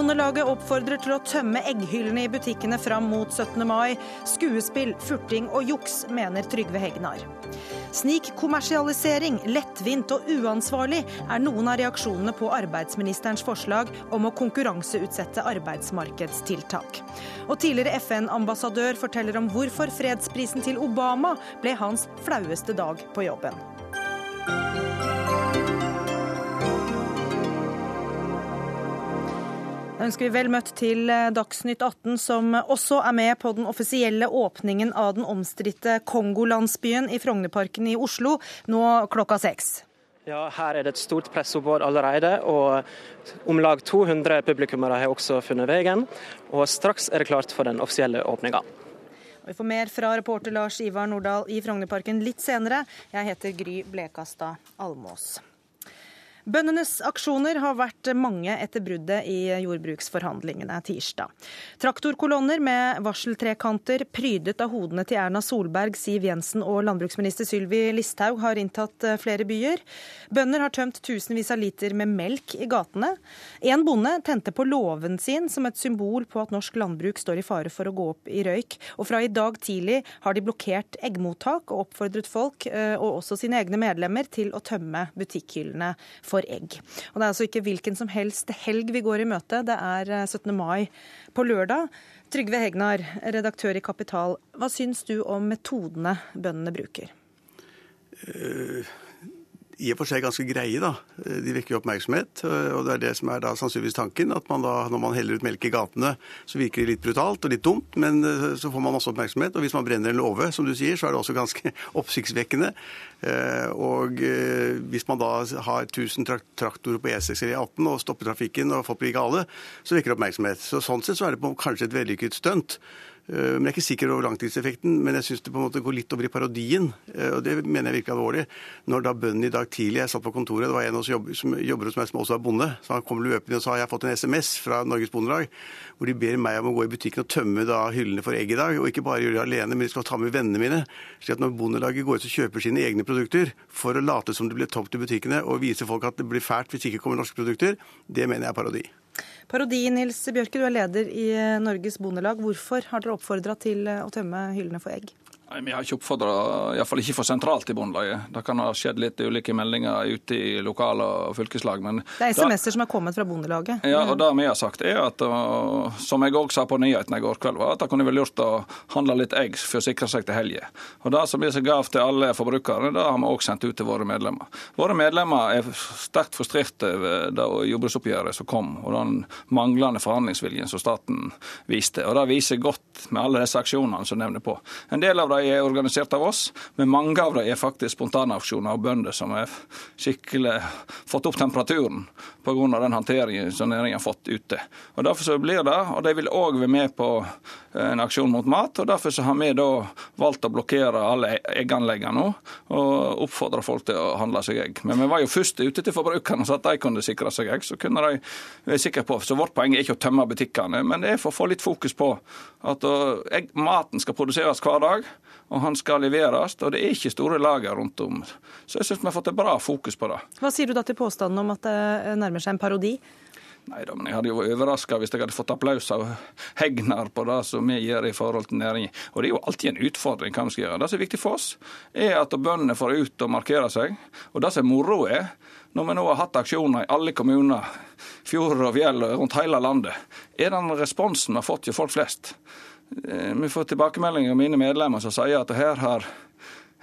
[0.00, 3.60] Bondelaget oppfordrer til å tømme egghyllene i butikkene fram mot 17.
[3.68, 3.98] mai.
[4.24, 7.20] Skuespill, furting og juks, mener Trygve Hegnar.
[7.98, 17.02] Snikkommersialisering, lettvint og uansvarlig er noen av reaksjonene på arbeidsministerens forslag om å konkurranseutsette arbeidsmarkedstiltak.
[17.50, 23.79] Og tidligere FN-ambassadør forteller om hvorfor fredsprisen til Obama ble hans flaueste dag på jobben.
[30.00, 33.66] Da ønsker vi vel møtt til eh, Dagsnytt 18, som også er med på den
[33.68, 38.38] offisielle åpningen av den omstridte Kongolandsbyen i Frognerparken i Oslo,
[38.72, 38.80] nå
[39.12, 39.68] klokka seks.
[40.24, 45.42] Ja, Her er det et stort pressoppbåd allerede, og om lag 200 publikummere har også
[45.44, 46.06] funnet veien.
[46.48, 48.64] Og straks er det klart for den offisielle åpninga.
[49.44, 52.86] Vi får mer fra reporter Lars Ivar Nordahl i Frognerparken litt senere.
[53.12, 55.42] Jeg heter Gry Blekastad Almås.
[56.48, 61.28] Bøndenes aksjoner har vært mange etter bruddet i jordbruksforhandlingene tirsdag.
[61.82, 68.40] Traktorkolonner med varseltrekanter prydet av hodene til Erna Solberg, Siv Jensen og landbruksminister Sylvi Listhaug
[68.40, 69.82] har inntatt eh, flere byer.
[70.32, 73.12] Bønder har tømt tusenvis av liter med melk i gatene.
[73.60, 77.46] En bonde tente på låven sin som et symbol på at norsk landbruk står i
[77.46, 78.78] fare for å gå opp i røyk.
[78.96, 83.42] Og fra i dag tidlig har de blokkert eggmottak og oppfordret folk, eh, og også
[83.42, 85.92] sine egne medlemmer, til å tømme butikkhyllene
[86.30, 86.78] for egg.
[87.12, 90.14] Og Det er altså ikke hvilken som helst helg vi går i møte, det er
[90.26, 90.50] 17.
[90.50, 90.88] Eh, mai
[91.34, 91.90] på lørdag.
[92.30, 93.02] Trygve Hegnar,
[93.34, 97.10] redaktør i Kapital, hva syns du om metodene bøndene bruker?
[98.20, 98.84] Uh
[99.80, 100.80] i og for seg ganske greie.
[100.82, 100.92] da.
[101.24, 102.44] De vekker oppmerksomhet.
[102.44, 104.34] og Det er det som er da sannsynligvis tanken.
[104.36, 106.14] At man da, når man heller ut melk i gatene,
[106.46, 109.56] så virker det litt brutalt og litt dumt, men eh, så får man også oppmerksomhet.
[109.56, 112.72] Og hvis man brenner en låve, som du sier, så er det også ganske oppsiktsvekkende.
[113.24, 115.32] Eh, og eh, hvis man da
[115.66, 119.46] har 1000 traktorer på E6 eller E18 og stopper trafikken og folk blir gale,
[119.82, 120.64] så vekker det oppmerksomhet.
[120.64, 122.80] Så Sånn sett så er det kanskje et vellykket stunt.
[123.30, 125.82] Eh, men Jeg er ikke sikker over langtidseffekten, men jeg syns det på en måte
[125.84, 126.88] går litt over i parodien.
[127.14, 128.44] Eh, og det mener jeg virkelig alvorlig.
[128.90, 131.38] Når da bøndene i dag tidlig Jeg satt på kontoret, det var en av oss
[131.38, 132.68] som jobber hos meg som også er bonde.
[132.82, 135.48] Så han kom løpende og sa jeg har fått en SMS fra Norges Bondelag
[135.98, 138.50] hvor de ber meg om å gå i butikken og tømme da hyllene for egg
[138.50, 138.78] i dag.
[138.80, 140.84] Og ikke bare gjøre det alene, men de skal ta med vennene mine.
[141.20, 144.48] slik at når Bondelaget går ut og kjøper sine egne produkter for å late som
[144.48, 147.20] det blir tomt i butikkene og vise folk at det blir fælt hvis ikke kommer
[147.20, 147.76] norske produkter,
[148.08, 148.88] det mener jeg er parodi.
[149.50, 151.24] Parodi, Nils Bjørke, du er leder i
[151.58, 152.38] Norges Bondelag.
[152.38, 155.10] Hvorfor har dere oppfordra til å tømme hyllene for egg?
[155.50, 156.32] Nei, Vi har ikke oppfordra,
[156.78, 158.28] iallfall ikke for sentralt i Bondelaget.
[158.30, 161.82] Det kan ha skjedd litt ulike meldinger ute i lokale og fylkeslag.
[161.82, 163.82] Men det er SMS-er som er kommet fra Bondelaget?
[163.90, 165.24] Ja, og det vi har sagt er at,
[166.06, 168.42] som jeg òg sa på nyhetene i går kveld, var at det kunne vært lurt
[168.44, 168.50] å
[168.94, 170.70] handle litt egg for å sikre seg til helga.
[171.02, 173.74] Og det som blir så gavt til alle forbrukere, det har vi òg sendt ut
[173.74, 174.46] til våre medlemmer.
[174.78, 179.18] Våre medlemmer er sterkt frustrerte over det jordbruksoppgjøret som kom, og den
[179.50, 181.34] manglende forhandlingsviljen som staten
[181.66, 182.06] viste.
[182.06, 184.54] Og det viser godt med alle disse aksjonene som nevner på.
[184.94, 187.96] En del av de de er organisert av oss, men mange av dem er faktisk
[187.96, 189.50] spontanaksjoner av bønder som har
[190.00, 190.58] skikkelig
[191.08, 192.06] fått opp temperaturen
[192.44, 192.80] pga.
[192.80, 194.60] den håndteringen som næringen har fått ute.
[194.94, 197.26] Og Derfor så blir det, og de vil òg være med på
[197.74, 198.78] eh, en aksjon mot mat.
[198.78, 199.86] og Derfor så har vi da
[200.16, 202.26] valgt å blokkere alle egganleggene nå,
[202.68, 204.82] og oppfordre folk til å handle seg egg.
[204.84, 207.64] Men vi var jo først ute til forbrukerne så at de kunne sikre seg egg.
[207.66, 208.20] Så kunne de
[208.64, 209.20] være sikre på.
[209.24, 211.64] Så vårt poeng er ikke å tømme butikkene, men det er for å få litt
[211.64, 212.12] fokus på
[212.70, 212.84] at
[213.32, 215.06] egg, maten skal produseres hver dag
[215.50, 216.56] og han skal leveres.
[216.62, 218.22] Og det er ikke store lager rundt om.
[218.66, 220.20] Så jeg syns vi har fått et bra fokus på det.
[220.40, 222.94] Hva sier du da til påstanden om at det nærmer seg en parodi?
[223.68, 226.06] Nei da, men jeg hadde jo vært overraska hvis jeg hadde fått applaus av
[226.58, 228.94] Hegnar på det som vi gjør i forhold til næringen.
[229.12, 230.78] Og det er jo alltid en utfordring hva vi skal gjøre.
[230.80, 231.48] Det som er viktig for oss,
[231.92, 233.94] er at bøndene får ut og markere seg.
[234.32, 235.28] Og det som er moro er,
[235.76, 237.68] når vi nå har hatt aksjoner i alle kommuner,
[238.26, 239.94] fjorder og fjell rundt hele landet,
[240.40, 242.34] er den responsen vi har fått til folk flest.
[242.90, 246.06] Eh, vi får tilbakemeldinger av mine medlemmer som sier at her har,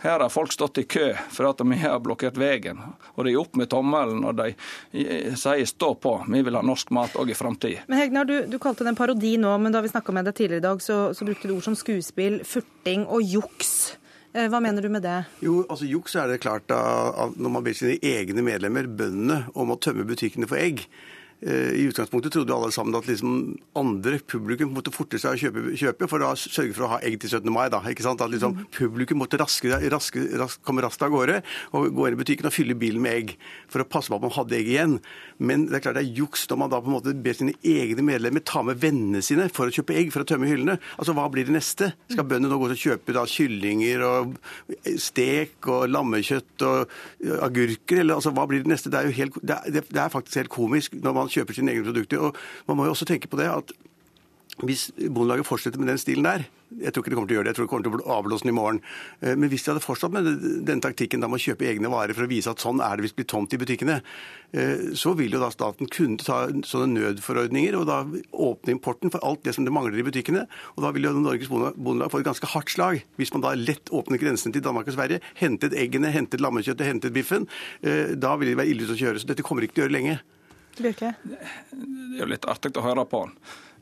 [0.04, 2.80] her har folk stått i kø for at vi har blokkert veien.
[3.16, 4.54] Og de er opp med tommelen og de
[4.94, 7.84] eh, sier stå på, vi vil ha norsk mat òg i framtida.
[7.92, 10.40] Men Hegnar, du, du, kalte det en parodi nå, men da vi snakka med deg
[10.40, 13.98] tidligere i dag, så, så brukte du ord som skuespill, furting og juks.
[14.38, 15.20] Eh, hva mener du med det?
[15.44, 16.80] Jo, altså Juks er det klart da,
[17.36, 20.86] når man ber sine egne medlemmer, bøndene, om å tømme butikkene for egg.
[21.42, 25.76] Eh, I utgangspunktet trodde alle sammen at liksom andre publikum måtte forte seg å kjøpe,
[25.78, 27.52] kjøpe, for å sørge for å ha egg til 17.
[27.54, 27.68] mai.
[27.70, 28.24] Da, ikke sant?
[28.26, 28.64] At liksom mm.
[28.74, 31.44] Publikum måtte raske, raske, raske, komme raskt av gårde
[31.78, 33.36] og gå inn i butikken og fylle bilen med egg
[33.70, 34.98] for å passe på at man hadde egg igjen.
[35.38, 37.54] Men det er klart det er juks når man da på en måte ber sine
[37.62, 40.80] egne medlemmer ta med vennene sine for å kjøpe egg, for å tømme hyllene.
[40.98, 41.92] Altså, Hva blir det neste?
[42.10, 42.32] Skal mm.
[42.34, 44.36] bøndene nå gå å kjøpe da kyllinger og
[45.02, 46.98] stek og lammekjøtt og
[47.46, 48.02] agurker?
[48.02, 48.90] Eller altså, hva blir det neste?
[48.94, 51.60] Det er jo helt, det er, det er faktisk helt komisk når man man kjøper
[51.60, 52.24] sine egne produkter.
[52.24, 53.76] Og man må jo også tenke på det at
[54.66, 56.48] hvis Bondelaget fortsetter med den stilen der
[56.82, 57.96] Jeg tror ikke det kommer til å gjøre det, jeg tror det kommer til å
[57.96, 58.80] bli avblåst i morgen.
[59.22, 60.26] Eh, men hvis de hadde fortsatt med
[60.68, 63.06] den taktikken da med å kjøpe egne varer for å vise at sånn er det
[63.06, 63.96] hvis det blir tomt i butikkene,
[64.52, 68.02] eh, så vil jo da staten kunne ta sånne nødforordninger og da
[68.50, 70.44] åpne importen for alt det som det mangler i butikkene.
[70.76, 73.88] Og da vil jo Norges Bondelag få et ganske hardt slag hvis man da lett
[73.96, 77.48] åpner grensene til Danmark og Sverige, hentet eggene, hentet lammekjøttet, hentet biffen.
[77.80, 79.24] Eh, da vil det være ille ute å kjøre.
[79.24, 80.20] Så dette kommer ikke til å gjøre lenge.
[81.72, 83.40] Det er jo litt artig å høre på han.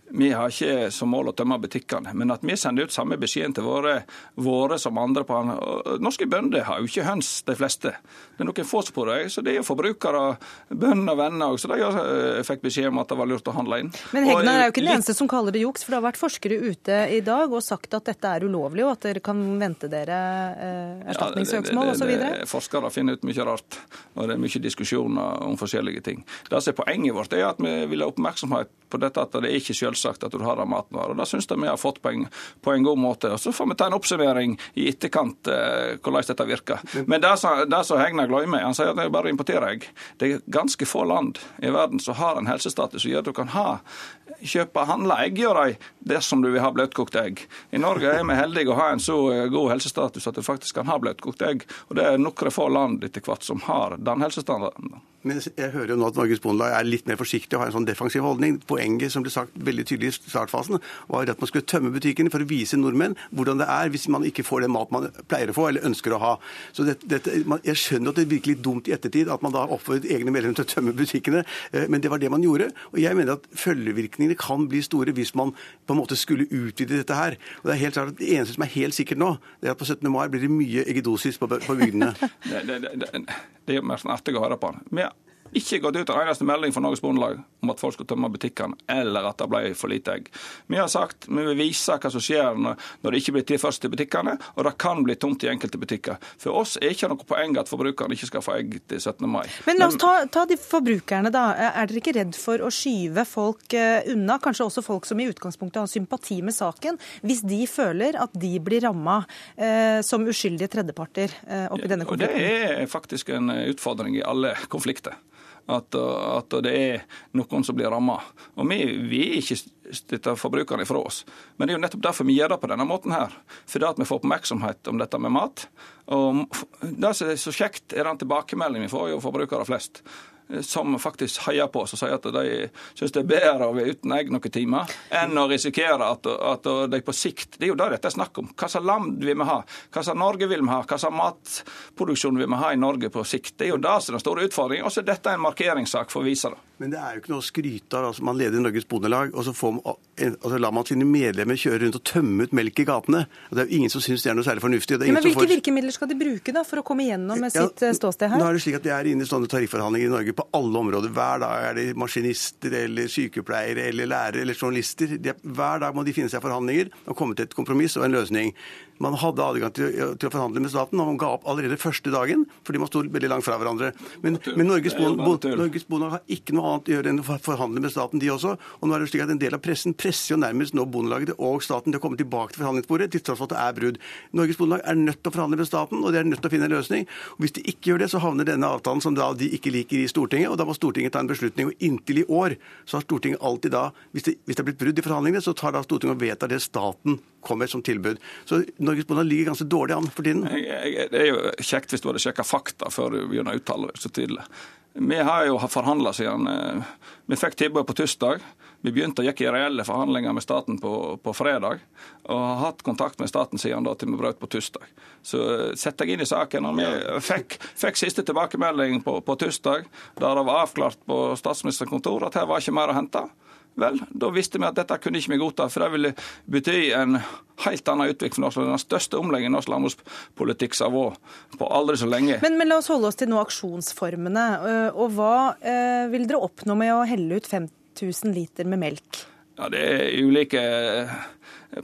[0.09, 3.55] Vi har ikke som mål å tømme butikkene, men at vi sender ut samme beskjeden
[3.57, 3.95] til våre,
[4.37, 5.55] våre som andre på han.
[6.03, 7.95] Norske bønder har jo ikke høns, de fleste.
[8.35, 10.21] Det er noen få spor, så det er jo forbrukere,
[10.69, 13.55] bønder og venner òg, så de eh, fikk beskjed om at det var lurt å
[13.55, 13.91] handle inn.
[14.13, 16.21] Men Hegnar er jo ikke den eneste som kaller det juks, for det har vært
[16.21, 19.89] forskere ute i dag og sagt at dette er ulovlig, og at dere kan vente
[19.91, 20.21] dere
[20.53, 22.15] eh, erstatningssøksmål ja, osv.?
[22.53, 23.81] Forskere finner ut mye rart,
[24.13, 26.25] og det er mye diskusjoner om forskjellige ting.
[26.45, 29.49] Det som er Poenget vårt er at vi vil ha oppmerksomhet på dette at det
[29.49, 30.99] er ikke selvsagt at du har den maten.
[30.99, 32.27] Og Det syns jeg vi har fått på en,
[32.61, 33.31] på en, god måte.
[33.33, 36.83] Og Så får vi ta en oppsummering i etterkant eh, hvordan dette virker.
[37.07, 39.89] Men det som Hegnar glemmer, han sier at det bare å importere egg.
[40.19, 43.35] Det er ganske få land i verden som har en helsestatus som gjør at du
[43.35, 43.69] kan ha
[44.45, 45.75] kjøpe handle eggjører
[46.05, 47.43] dersom du vil ha bløtkokte egg.
[47.71, 50.79] I Norge er vi heldige å ha en så eh, god helsestatus at du faktisk
[50.79, 51.67] kan ha bløtkokte egg.
[51.89, 54.97] Og det er noen få land etter hvert som har den helsestandarden.
[55.25, 57.75] Men jeg hører jo nå at Norges Bondelag er litt mer forsiktig og har en
[57.79, 58.59] sånn defensiv holdning.
[58.69, 60.77] Poenget som ble sagt veldig tydelig i startfasen,
[61.09, 64.25] var at man skulle tømme butikkene for å vise nordmenn hvordan det er hvis man
[64.27, 66.33] ikke får den mat man pleier å få eller ønsker å ha.
[66.77, 67.23] Så dette, det,
[67.65, 70.59] Jeg skjønner at det er virkelig dumt i ettertid at man da oppfordret egne medlemmer
[70.59, 71.41] til å tømme butikkene,
[71.73, 72.69] eh, men det var det man gjorde.
[72.93, 73.49] Og jeg mener at
[74.39, 75.53] kan bli store hvis man
[75.87, 77.35] på en måte skulle utvide dette her.
[77.61, 79.75] Og Det er helt klart at det eneste som er helt sikkert nå, det er
[79.75, 80.11] at på 17.
[80.11, 82.13] mai blir det mye eggedosis på, bygdene.
[82.49, 83.25] det, det, det,
[83.67, 84.73] det, er sånn artig å høre på.
[84.91, 85.11] Men
[85.53, 88.77] ikke gått ut en eneste melding fra Norges Bondelag om at folk skulle tømme butikkene,
[88.91, 90.29] eller at det ble for lite egg.
[90.71, 93.93] Vi har sagt vi vil vise hva som skjer når, det ikke blir tilførsel til
[93.95, 96.19] butikkene, og det kan bli tomt i enkelte butikker.
[96.41, 99.25] For oss er ikke noe poeng at forbrukerne ikke skal få egg til 17.
[99.31, 99.43] mai.
[99.67, 101.45] Men la oss ta, ta de forbrukerne, da.
[101.71, 105.29] Er dere ikke redd for å skyve folk eh, unna, kanskje også folk som i
[105.31, 109.21] utgangspunktet har sympati med saken, hvis de føler at de blir ramma
[109.55, 112.41] eh, som uskyldige tredjeparter eh, oppi denne konflikten?
[112.41, 115.15] Det er faktisk en utfordring i alle konflikter
[115.65, 117.05] at, at det er
[117.37, 118.19] noen som blir ramma.
[118.55, 118.79] Og vi
[119.09, 119.57] vil ikke
[119.95, 121.23] støtte forbrukerne ifra oss.
[121.57, 123.33] Men det er jo nettopp derfor vi gjør det på denne måten her.
[123.69, 125.67] Fordi at vi får oppmerksomhet om dette med mat.
[126.13, 126.45] Og
[126.85, 130.03] det som er så kjekt, er den tilbakemeldingen vi får jo forbrukere flest
[130.61, 133.95] som faktisk heier på oss og sier at de syns det er bedre å være
[133.95, 137.77] uten egg noen timer enn å risikere at, at, de på sikt Det er jo
[137.79, 138.51] det dette er snakk om.
[138.53, 139.57] Hva slags land vil vi ha?
[139.63, 140.81] Hva slags Norge vil vi ha?
[140.83, 143.55] Hva slags matproduksjon vil vi ha i Norge på sikt?
[143.57, 144.85] Det er jo det som er den store utfordringen.
[144.87, 146.61] Og så er dette en markeringssak for å vise det.
[146.81, 148.09] Men det er jo ikke noe å skryte av.
[148.09, 151.99] Altså, man leder Norges Bondelag, og så får, altså, lar man sine medlemmer kjøre rundt
[151.99, 153.21] og tømme ut melk i gatene.
[153.49, 154.97] Og det er jo ingen som syns det er noe særlig fornuftig.
[154.99, 155.51] Ja, men Hvilke får...
[155.53, 158.41] virkemidler skal de bruke da, for å komme igjennom med sitt ja, sitt ståsted her?
[158.41, 160.81] Nå er det slik at De er inne i sånne tarifforhandlinger i Norge på alle
[160.83, 161.13] områder.
[161.15, 165.15] Hver dag er det maskinister eller sykepleiere eller lærere eller journalister.
[165.15, 168.19] De, hver dag må de finne seg forhandlinger og komme til et kompromiss og en
[168.19, 168.51] løsning.
[169.03, 172.11] Man hadde adgang til, til, å forhandle med staten, og man ga opp allerede første
[172.13, 173.91] dagen fordi man sto veldig langt fra hverandre.
[174.23, 178.21] Men, men Norges Bondelag har ikke noe annet å gjøre enn å forhandle med staten,
[178.21, 178.55] de også.
[178.79, 181.33] Og nå er det slik at En del av pressen presser jo nærmest nå Bondelaget
[181.35, 183.99] og staten til å komme tilbake til forhandlingsbordet, til tross for at det er brudd.
[184.37, 186.55] Norges Bondelag er nødt til å forhandle med staten, og de er nødt til å
[186.55, 187.07] finne en løsning.
[187.35, 189.99] Og Hvis de ikke gjør det, så havner denne avtalen som da de ikke liker
[189.99, 191.73] i Stortinget, og da må Stortinget ta en beslutning.
[191.73, 192.55] Og inntil i år
[192.85, 195.55] så har Stortinget alltid da, hvis det, hvis det er blitt brudd i forhandlingene, så
[195.57, 198.17] tar da Stortinget og vedtar det staten kommer som tilbud.
[198.45, 200.45] Så Norges Bondelag ligger ganske dårlig an for tiden.
[200.45, 204.01] Det er jo kjekt hvis du hadde sjekka fakta før du begynner å uttale deg
[204.01, 204.45] så tydelig.
[204.95, 206.93] Vi har jo forhandla siden eh,
[207.25, 208.39] Vi fikk tilbud på tirsdag.
[208.85, 211.79] Vi begynte å gikk i reelle forhandlinger med staten på, på, fredag,
[212.29, 214.85] og har hatt kontakt med staten siden da til vi brøt på tirsdag.
[215.25, 215.39] Så
[215.73, 216.67] setter jeg inn i saken.
[216.69, 216.85] og Vi
[217.25, 219.89] fikk, fikk siste tilbakemelding på, på tirsdag,
[220.21, 223.25] der det var avklart på statsministerens kontor at her var ikke mer å hente.
[223.75, 226.11] Vel, da visste vi at dette kunne ikke vi godta, for det ville
[226.51, 227.17] bety en
[227.65, 231.69] helt annen utvikling for norsk Den største omleggingen i norsk landbrukspolitikk som har vært på
[231.79, 232.39] aldri så lenge.
[232.43, 234.45] Men, men, la oss holde oss til nå aksjonsformene.
[234.71, 239.25] Øh, og hva eh, vil dere oppnå med å helle ut 5000 liter med melk?
[239.55, 240.61] Ja, Det er ulike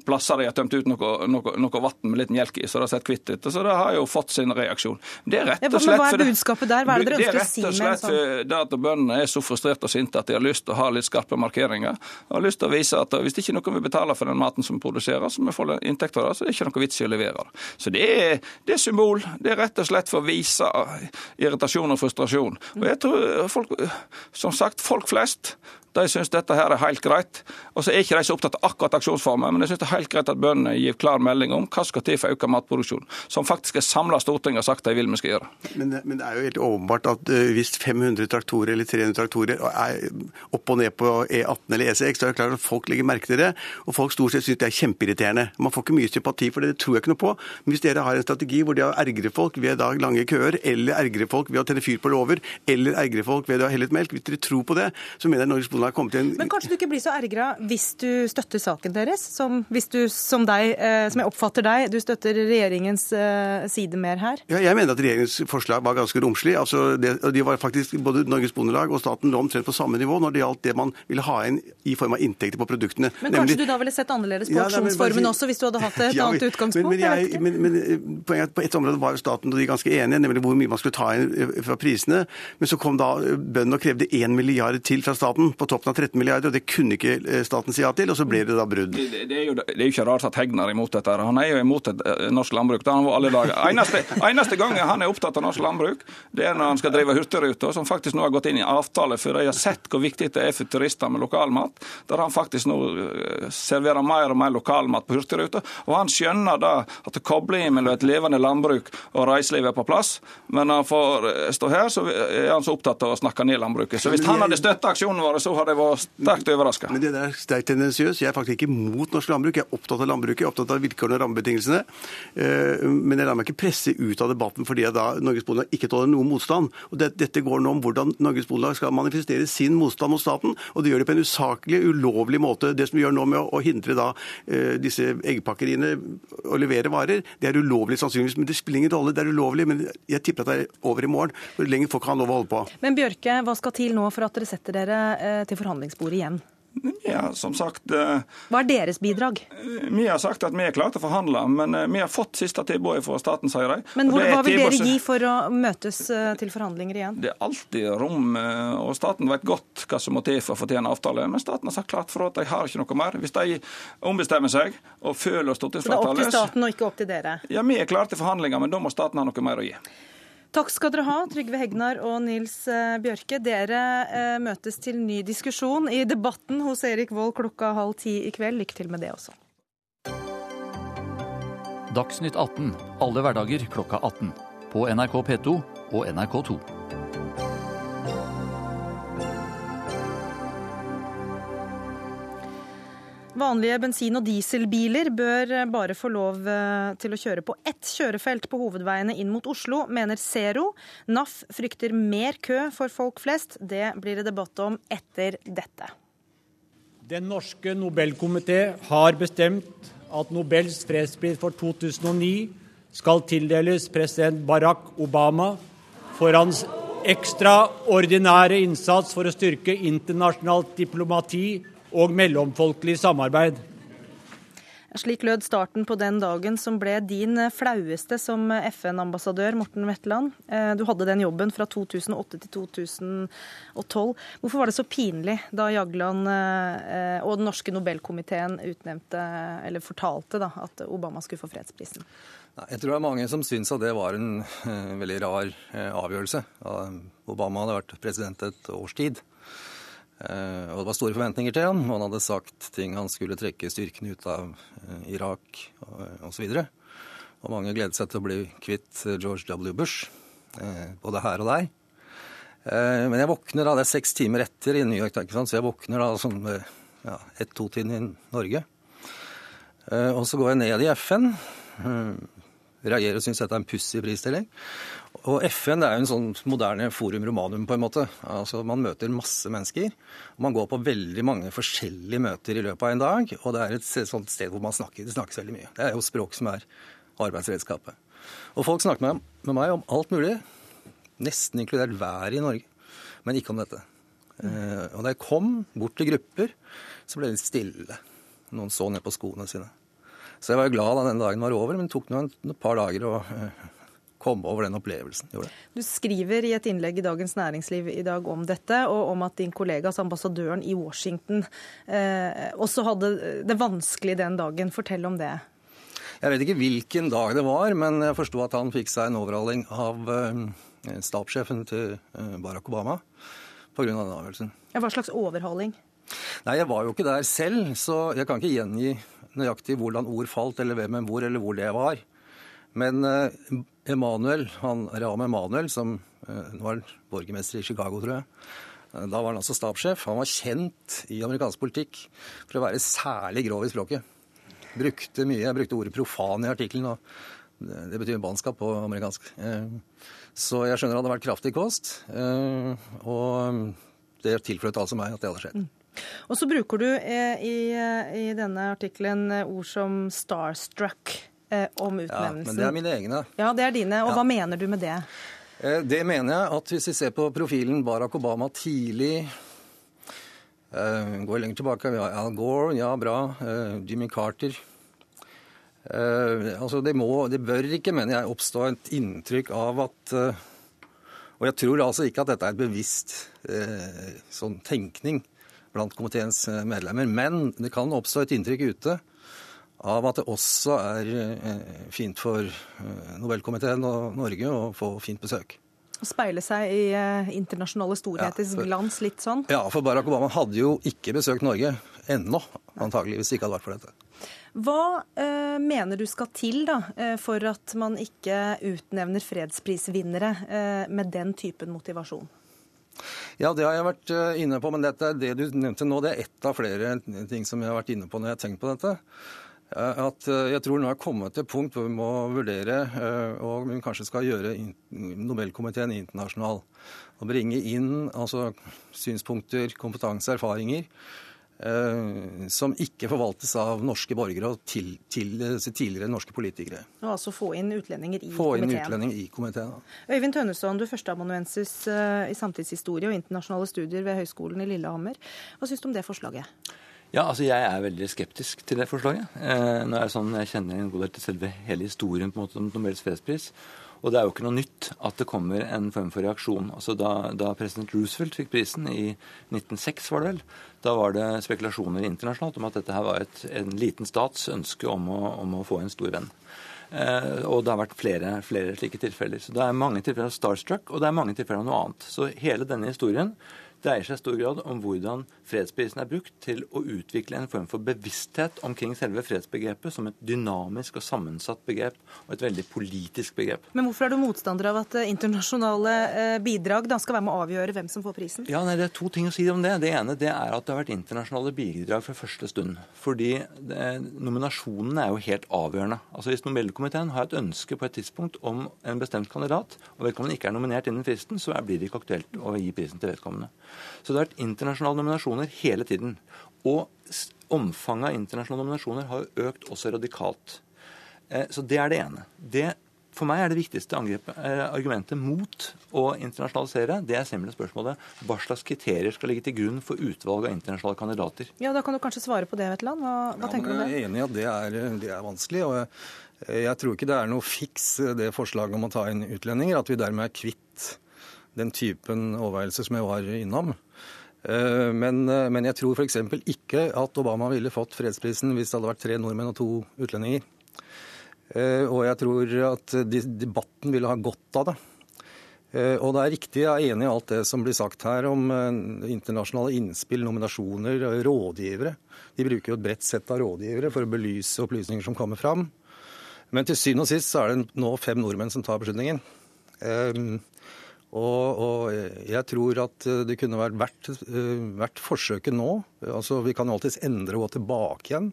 [0.05, 2.87] plasser de har tømt ut noe, noe, noe vann med litt melk i, så det
[2.87, 3.47] har sett kvitt ut.
[3.51, 4.99] Så det har jo fått sin reaksjon.
[5.25, 6.87] Det er rett og slett ja, men Hva er budskapet der?
[6.87, 8.75] Hva er det dere ønsker å si med Det er rett og slett det at
[8.85, 11.39] bøndene er så frustrerte og sinte at de har lyst til å ha litt skarpe
[11.39, 11.99] markeringer.
[12.29, 14.67] Og har lyst til å vise at hvis ikke noen vil betale for den maten
[14.67, 17.07] som produseres, som vi får inntekt av det, så det er ikke noe vits i
[17.07, 17.65] å levere det.
[17.81, 19.25] Så det er, det er symbol.
[19.39, 20.69] Det er rett og slett for å vise
[21.41, 22.57] irritasjon og frustrasjon.
[22.79, 23.75] Og jeg tror folk,
[24.31, 25.55] som sagt, folk flest
[25.97, 27.41] de syns dette her er helt greit.
[27.75, 29.95] Og så er ikke de så opptatt av akkurat aksjonsformen, men jeg syns det er
[29.95, 33.47] helt greit at bøndene gir klar melding om hva skal til for økt matproduksjon, som
[33.47, 35.49] faktisk er samla storting har sagt de vil vi skal gjøre.
[35.75, 39.61] Men, men, det er jo helt åpenbart at uh, hvis 500 traktorer eller 300 traktorer
[39.71, 39.99] er
[40.55, 43.29] opp og ned på E18 eller E6, så er det klart at folk legger merke
[43.29, 43.51] til det.
[43.87, 45.47] Og folk stort sett syns det er kjempeirriterende.
[45.61, 47.33] Man får ikke mye sympati for det, det tror jeg ikke noe på.
[47.65, 50.59] Men hvis dere har en strategi hvor de har ergre folk ved da lange køer,
[50.63, 53.73] eller ergre folk ved å tenne fyr på låver, eller ergre folk ved å ha
[53.73, 56.35] hellet melk, hvis dere tror på det, så mener jeg Norges Bondelag har kommet en
[56.37, 59.21] Men kanskje du ikke blir så ergra hvis du støtter saken deres?
[59.33, 63.99] Som, hvis du, som deg, eh, som jeg oppfatter deg, du støtter regjeringens eh, side
[63.99, 64.41] mer her?
[64.51, 66.55] Ja, jeg mener at regjeringens forslag var ganske romslig.
[66.59, 70.19] Altså, det, de var faktisk, Både Norges Bondelag og staten lå omtrent på samme nivå
[70.21, 73.11] når det gjaldt det man ville ha inn i form av inntekter på produktene.
[73.23, 76.17] Men kanskje du da ville sett annerledes på ja, også, hvis du hadde hatt et
[76.17, 76.89] ja, annet utgangspunkt?
[76.89, 79.91] Men, men, jeg, men, men, eh, poenget på et område var staten og de ganske
[79.91, 82.23] enige, nemlig hvor mye man skulle ta inn fra prisene.
[82.61, 85.97] Men så kom da bøndene og krevde 1 milliard til fra staten på toppen av
[85.97, 88.57] 13 milliarder, og det kunne ikke eh, staten si ja til, og så ble det
[88.57, 88.93] da brudd.
[88.95, 91.15] Det, det, er, jo, det er jo ikke rart at Hegnar er imot dette.
[91.21, 92.83] Han er jo imot et, eh, norsk landbruk.
[92.83, 93.53] Det har han vært alle dager.
[93.69, 96.03] Eneste, eneste gangen han er opptatt av norsk landbruk,
[96.35, 99.19] det er når han skal drive Hurtigruta, som faktisk nå har gått inn i avtale
[99.21, 102.69] for de har sett hvor viktig det er for turister med lokalmat, der han faktisk
[102.71, 105.63] nå eh, serverer mer og mer lokalmat på Hurtigruta.
[105.87, 110.17] Og han skjønner da at koblingen mellom et levende landbruk og reiseliv er på plass,
[110.51, 113.61] men når han får stå her, så er han så opptatt av å snakke ned
[113.61, 114.01] landbruket.
[114.01, 116.91] Så hvis han hadde støtta aksjonen vår, så hadde jeg vært sterkt overraska.
[116.91, 118.21] Men det er sterkt tendensiøst.
[118.23, 119.59] Jeg er faktisk ikke mot norsk landbruk.
[119.59, 121.81] Jeg er opptatt av landbruket, jeg er opptatt av vilkårene og rammebetingelsene.
[122.35, 125.75] Eh, men jeg lar meg ikke presse ut av debatten fordi jeg da Norges Bondelag
[125.75, 126.71] ikke tåler noen motstand.
[126.91, 130.55] Og Dette går nå om hvordan Norges Bondelag skal manifestere sin motstand mot staten.
[130.75, 132.73] Og det gjør det på en usaklig, ulovlig måte.
[132.77, 134.09] Det som vi gjør nå med å hindre da
[134.47, 135.93] eh, disse eggpakkeriene
[136.51, 138.37] å levere varer, det er ulovlig sannsynligvis.
[138.39, 139.67] Men det spiller ingen rolle, det er ulovlig.
[139.69, 141.35] Men jeg tipper at det er over i morgen.
[141.55, 142.63] Hvor lenger får ikke han lov å holde på.
[142.83, 146.41] Men Bjørke, hva skal til nå for at dere setter dere eh, til forhandlingsbordet igjen?
[147.03, 147.91] Ja, som sagt...
[147.91, 149.41] Eh, Hva er deres bidrag?
[149.91, 152.39] Vi har sagt at vi er klare til å forhandle, men eh, vi har fått
[152.39, 153.81] siste tilbudet fra staten, sier de.
[153.99, 157.17] Men hvor, hva vil dere gi for å møtes eh, til forhandlinger igjen?
[157.23, 160.69] Det er alltid rom, og staten vet godt hva som må til for å få
[160.71, 161.25] til en avtale.
[161.33, 163.19] Men staten har sagt klart for at de har ikke noe mer.
[163.19, 163.59] Hvis de
[164.07, 167.11] ombestemmer seg og føler stortingsflertallet Så det er opp til staten og ikke opp til
[167.11, 167.35] dere?
[167.51, 169.75] Ja, vi er klare til forhandlinger, men da må staten ha noe mer å gi.
[170.51, 173.37] Takk skal dere ha, Trygve Hegnar og Nils eh, Bjørke.
[173.39, 178.33] Dere eh, møtes til ny diskusjon i Debatten hos Erik Vold klokka halv ti i
[178.35, 178.59] kveld.
[178.59, 179.31] Lykke til med det også.
[181.95, 184.35] Dagsnytt 18 alle hverdager klokka 18.
[184.75, 185.55] På NRK P2
[185.95, 186.59] og NRK2.
[193.31, 198.49] Vanlige bensin- og dieselbiler bør bare få lov eh, til å kjøre på ett kjørefelt
[198.51, 200.73] på hovedveiene inn mot Oslo, mener Zero.
[201.07, 203.55] NAF frykter mer kø for folk flest.
[203.61, 205.87] Det blir det debatt om etter dette.
[207.07, 212.51] Den norske Nobelkomité har bestemt at Nobels fredspris for 2009
[212.91, 215.53] skal tildeles president Barack Obama
[216.19, 216.65] for hans
[217.07, 221.61] ekstraordinære innsats for å styrke internasjonalt diplomati
[221.91, 223.59] og mellomfolkelig samarbeid.
[224.99, 230.33] Slik lød starten på den dagen som ble din flaueste som FN-ambassadør, Morten Wetland.
[230.51, 234.11] Eh, du hadde den jobben fra 2008 til 2012.
[234.41, 239.23] Hvorfor var det så pinlig da Jagland eh, og den norske Nobelkomiteen utnevnte,
[239.63, 242.03] eller fortalte da, at Obama skulle få fredsprisen?
[242.59, 246.41] Jeg tror det er mange som syns at det var en uh, veldig rar avgjørelse.
[247.31, 249.21] Obama hadde vært president et års tid.
[250.21, 253.71] Eh, og det var store forventninger til han, han hadde sagt ting han skulle trekke
[253.73, 255.63] styrkene ut av eh, Irak
[256.27, 256.45] osv.
[256.45, 256.65] Og, og,
[257.41, 259.73] og mange gledet seg til å bli kvitt eh, George W.
[259.77, 260.11] Bush,
[261.01, 261.69] både her og der.
[262.61, 266.03] Men jeg våkner da, det er seks timer etter i New York, så jeg våkner
[266.03, 267.99] da sånn ja, ett-to-tiden i
[268.35, 268.61] Norge.
[270.11, 271.29] Og så går jeg ned i FN.
[272.83, 274.45] Reagerer og syns dette er en pussig prisstilling.
[275.29, 278.07] Og FN er jo en sånn moderne forum romanum, på en måte.
[278.25, 279.91] Altså Man møter masse mennesker.
[280.37, 283.33] og Man går på veldig mange forskjellige møter i løpet av en dag.
[283.43, 285.05] Og det er et sånt sted hvor man snakker.
[285.05, 285.69] Det snakkes veldig mye.
[285.77, 286.65] Det er jo språk som er
[287.21, 287.99] arbeidsredskapet.
[288.57, 290.39] Og folk snakker med, med meg om alt mulig.
[291.21, 292.65] Nesten inkludert været i Norge.
[293.27, 293.83] Men ikke om dette.
[294.41, 296.55] Eh, og da jeg kom bort til grupper,
[297.05, 297.99] så ble det stille.
[298.57, 299.69] Noen så ned på skoene sine.
[300.41, 302.57] Så jeg var jo glad da denne dagen var over, men det tok nå et
[302.61, 303.61] par dager å eh,
[304.21, 305.31] komme over den opplevelsen.
[305.73, 309.37] Du skriver i et innlegg i Dagens Næringsliv i dag om dette, og om at
[309.41, 311.45] din kollega, altså ambassadøren i Washington,
[311.87, 313.11] eh, også hadde
[313.47, 314.73] det vanskelig den dagen.
[314.73, 315.33] Fortell om det.
[316.21, 319.17] Jeg vet ikke hvilken dag det var, men jeg forsto at han fikk seg en
[319.17, 320.43] overhaling av eh,
[321.01, 322.99] stabssjefen til eh, Barack Obama
[323.73, 323.87] pga.
[323.87, 324.51] den avgjørelsen.
[324.75, 325.73] Hva slags overhaling?
[326.45, 328.95] Nei, Jeg var jo ikke der selv, så jeg kan ikke gjengi
[329.39, 332.01] nøyaktig hvordan ord falt, eller hvem en hvor, eller hvor det var.
[332.73, 333.31] Men eh,
[333.91, 335.97] Emanuel, han Rahm Emanuel, som
[336.27, 338.27] eh, nå er borgermester i Chicago, tror jeg.
[338.93, 340.05] Eh, da var han altså stabssjef.
[340.09, 342.05] Han var kjent i amerikansk politikk
[342.45, 344.17] for å være særlig grov i språket.
[344.71, 346.95] Brukte mye, Jeg brukte ordet profan i artikkelen.
[347.59, 349.25] Det betyr banskap på amerikansk.
[350.31, 351.91] Så jeg skjønner at det hadde vært kraftig kost.
[352.07, 353.59] Og
[354.23, 355.59] det tilfløt altså meg at det hadde skjedd.
[355.59, 355.67] Mm.
[356.31, 362.11] Og så bruker du i, i denne artikkelen ord som starstruck eh, om utnevnelsen.
[362.15, 363.21] Ja, men det er mine egne.
[363.39, 364.01] Ja, det er dine.
[364.05, 364.17] Og ja.
[364.19, 364.97] hva mener du med det?
[365.61, 369.27] Eh, det mener jeg at hvis vi ser på profilen Barack Obama tidlig
[370.73, 371.91] eh, Går lenger tilbake.
[372.01, 373.17] Al Gore, ja, bra.
[373.37, 374.57] Eh, Jimmy Carter.
[375.85, 380.47] Eh, altså det, må, det bør ikke, mener jeg, oppstå et inntrykk av at eh,
[381.41, 383.13] Og jeg tror altså ikke at dette er et bevisst
[384.29, 385.23] sånn tenkning
[385.73, 387.07] blant komiteens medlemmer.
[387.09, 388.97] Men det kan oppstå et inntrykk ute
[389.83, 391.61] av at det også er eh,
[391.93, 395.57] fint for eh, Nobelkomiteen og Norge å få fint besøk.
[396.01, 399.45] Å speile seg i eh, internasjonale storheters ja, glans, litt sånn?
[399.51, 401.75] Ja, for Barack Obama hadde jo ikke besøkt Norge
[402.09, 403.97] ennå, det ikke hadde vært for dette.
[404.51, 406.81] Hva uh, mener du skal til da,
[407.21, 412.27] for at man ikke utnevner fredsprisvinnere uh, med den typen motivasjon?
[413.39, 414.11] Ja, det har jeg vært
[414.41, 416.97] inne på, men dette, det du nevnte nå, det er ett av flere
[417.31, 418.97] ting som jeg har vært inne på når jeg har tenkt på dette
[419.71, 423.39] at eh, jeg tror nå er kommet til et punkt hvor vi må vurdere, eh,
[423.39, 424.53] og vi kanskje skal gjøre
[424.91, 426.59] Nobelkomiteen internasjonal.
[427.21, 428.49] Og bringe inn altså,
[428.91, 430.83] synspunkter, kompetanse, erfaringer
[431.63, 436.83] eh, som ikke forvaltes av norske borgere og til, til, tidligere norske politikere.
[437.05, 438.75] Og altså få inn utlendinger i få komiteen.
[438.75, 439.97] Inn utlendinger i komiteen Da.
[440.11, 445.15] Øyvind Tønneson, du er førsteamanuensis i samtidshistorie og internasjonale studier ved Høgskolen i Lillehammer.
[445.61, 446.75] Hva syns du om det forslaget?
[447.11, 449.33] Ja, altså Jeg er veldig skeptisk til det forslaget.
[449.35, 452.39] Eh, nå er det sånn, Jeg kjenner en god del til selve hele historien på
[452.39, 453.51] en måte om Nobels fredspris.
[454.01, 456.71] Og det er jo ikke noe nytt at det kommer en form for reaksjon.
[456.71, 459.11] Altså Da, da president Roosevelt fikk prisen, i
[459.51, 460.41] 1906 var det vel,
[460.81, 464.87] da var det spekulasjoner internasjonalt om at dette her var et, en liten stats ønske
[464.87, 466.31] om å, om å få en stor venn.
[466.91, 469.43] Eh, og det har vært flere, flere slike tilfeller.
[469.43, 472.07] Så Det er mange tilfeller av starstruck, og det er mange tilfeller av noe annet.
[472.07, 473.35] Så hele denne historien
[473.83, 477.67] dreier seg i stor grad om hvordan fredsprisen er brukt til å utvikle en form
[477.69, 483.37] for bevissthet omkring selve fredsbegrepet som et dynamisk og sammensatt begrep, og et veldig politisk
[483.39, 483.65] begrep.
[483.77, 487.33] Men hvorfor er du motstander av at eh, internasjonale eh, bidrag da skal være med
[487.33, 488.49] å avgjøre hvem som får prisen?
[488.51, 489.73] Ja, nei, Det er to ting å si om det.
[489.83, 492.79] Det ene det er at det har vært internasjonale bidrag fra første stund.
[493.01, 493.87] Fordi det,
[494.21, 495.99] nominasjonene er jo helt avgjørende.
[496.15, 500.37] Altså Hvis Nobelkomiteen har et ønske på et tidspunkt om en bestemt kandidat, og vedkommende
[500.37, 503.51] ikke er nominert innen fristen, så blir det ikke aktuelt å gi prisen til vedkommende.
[504.01, 506.17] Så det har vært internasjonale nominasjoner hele tiden.
[506.67, 506.87] Og
[507.51, 510.61] omfanget av internasjonale nominasjoner har jo økt også radikalt.
[511.29, 512.25] Eh, så det er det ene.
[512.37, 512.65] Det,
[513.15, 518.39] for meg er det viktigste eh, argumentet mot å internasjonalisere, det er simpelthen spørsmålet hva
[518.43, 521.51] slags kriterier skal ligge til grunn for utvalg av internasjonale kandidater.
[521.63, 523.03] Ja, Da kan du kanskje svare på det, Vetland.
[523.03, 523.91] Hva, hva ja, tenker du om det?
[523.91, 525.63] Jeg er enig i at det er, det er vanskelig.
[525.67, 529.27] og jeg, jeg tror ikke det er noe fiks, det forslaget om å ta inn
[529.27, 529.79] utlendinger.
[529.81, 530.91] At vi dermed er kvitt
[531.59, 533.73] den typen overveielser som jeg var innom.
[534.43, 536.17] Eh, men, eh, men jeg tror f.eks.
[536.49, 539.69] ikke at Obama ville fått fredsprisen hvis det hadde vært tre nordmenn og to
[540.01, 540.45] utlendinger.
[541.51, 544.79] Eh, og jeg tror at debatten ville ha godt av det.
[545.71, 548.49] Og det er riktig, jeg er enig i alt det som blir sagt her om
[549.07, 551.93] internasjonale innspill, nominasjoner, rådgivere.
[552.35, 555.69] De bruker jo et bredt sett av rådgivere for å belyse opplysninger som kommer fram.
[556.51, 559.23] Men til syvende og sist så er det nå fem nordmenn som tar beslutningen.
[561.11, 561.81] Og, og,
[562.23, 565.81] jeg tror at det kunne vært verdt, eh, verdt forsøket nå.
[566.07, 568.31] Altså, vi kan alltids endre og gå tilbake igjen.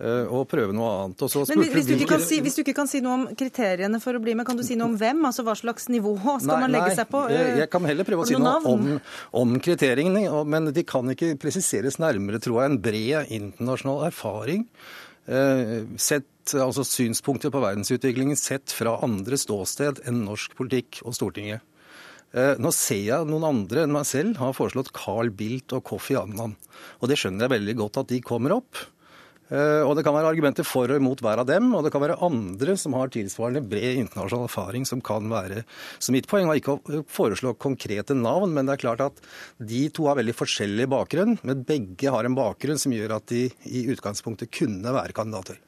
[0.00, 1.20] Eh, og prøve noe annet.
[1.50, 1.92] Men hvis du,
[2.24, 4.64] si, hvis du, ikke kan si noe om kriteriene for å bli med, kan du
[4.64, 5.20] si noe om hvem?
[5.28, 7.20] Altså Hva slags nivå skal nei, man legge nei, seg på?
[7.28, 8.88] Jeg, jeg kan heller prøve å si noe om,
[9.42, 12.72] om, kriteriene, men de kan ikke presiseres nærmere, tror jeg.
[12.72, 14.64] En bred internasjonal erfaring.
[15.28, 21.60] Eh, sett altså synspunkter på verdensutviklingen sett fra andre ståsted enn norsk politikk og Stortinget.
[22.30, 26.14] Eh, nå ser jeg noen andre enn meg selv har foreslått Carl Bildt og Kofi
[26.18, 26.54] Annan.
[27.00, 28.78] Og det skjønner jeg veldig godt at de kommer opp.
[29.50, 32.04] Eh, og Det kan være argumenter for og imot hver av dem, og det kan
[32.04, 35.64] være andre som har tilsvarende bred internasjonal erfaring, som kan være
[35.98, 39.18] Så mitt poeng var ikke å foreslå konkrete navn, men det er klart at
[39.58, 43.50] de to har veldig forskjellig bakgrunn, men begge har en bakgrunn som gjør at de
[43.66, 45.58] i utgangspunktet kunne være kandidater.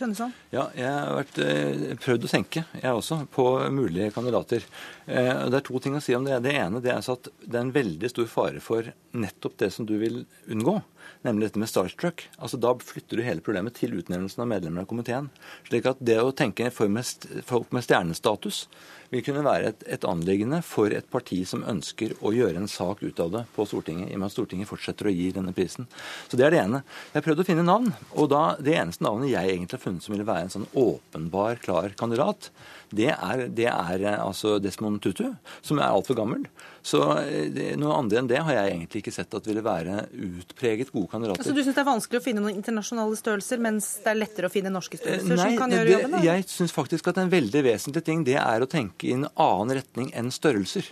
[0.00, 0.32] Tønneson?
[0.54, 4.64] Ja, jeg har vært, eh, prøvd å tenke, jeg også, på mulige kandidater.
[5.06, 6.42] Eh, det er to ting å si om det.
[6.42, 9.86] Det ene det er at det er en veldig stor fare for nettopp det som
[9.86, 10.80] du vil unngå
[11.26, 12.24] nemlig dette med starstruck.
[12.38, 15.28] Altså, da flytter du hele problemet til utnevnelsen av medlemmer av komiteen.
[15.68, 18.66] Slik at det å tenke folk med stjernestatus
[19.10, 23.02] vil kunne være et, et anliggende for et parti som ønsker å gjøre en sak
[23.02, 25.88] ut av det på Stortinget, i og med at Stortinget fortsetter å gi denne prisen.
[26.28, 26.82] Så Det er det ene.
[27.10, 30.06] Jeg har prøvd å finne navn, og da, det eneste navnet jeg egentlig har funnet
[30.06, 32.52] som ville være en sånn åpenbar, klar kandidat,
[32.90, 35.28] det er, det er altså Desmond Tutu,
[35.62, 36.46] som er altfor gammel.
[36.82, 40.06] Så eh, det, noe andre enn det har jeg egentlig ikke sett at ville være
[40.10, 41.46] utpreget gode kandidater.
[41.46, 44.50] Så du syns det er vanskelig å finne noen internasjonale størrelser, mens det er lettere
[44.50, 46.16] å finne norske størrelser Nei, som kan gjøre det, jobben?
[46.16, 46.22] Da?
[46.26, 49.76] Jeg syns faktisk at en veldig vesentlig ting det er å tenke i en annen
[49.80, 50.88] retning enn størrelser.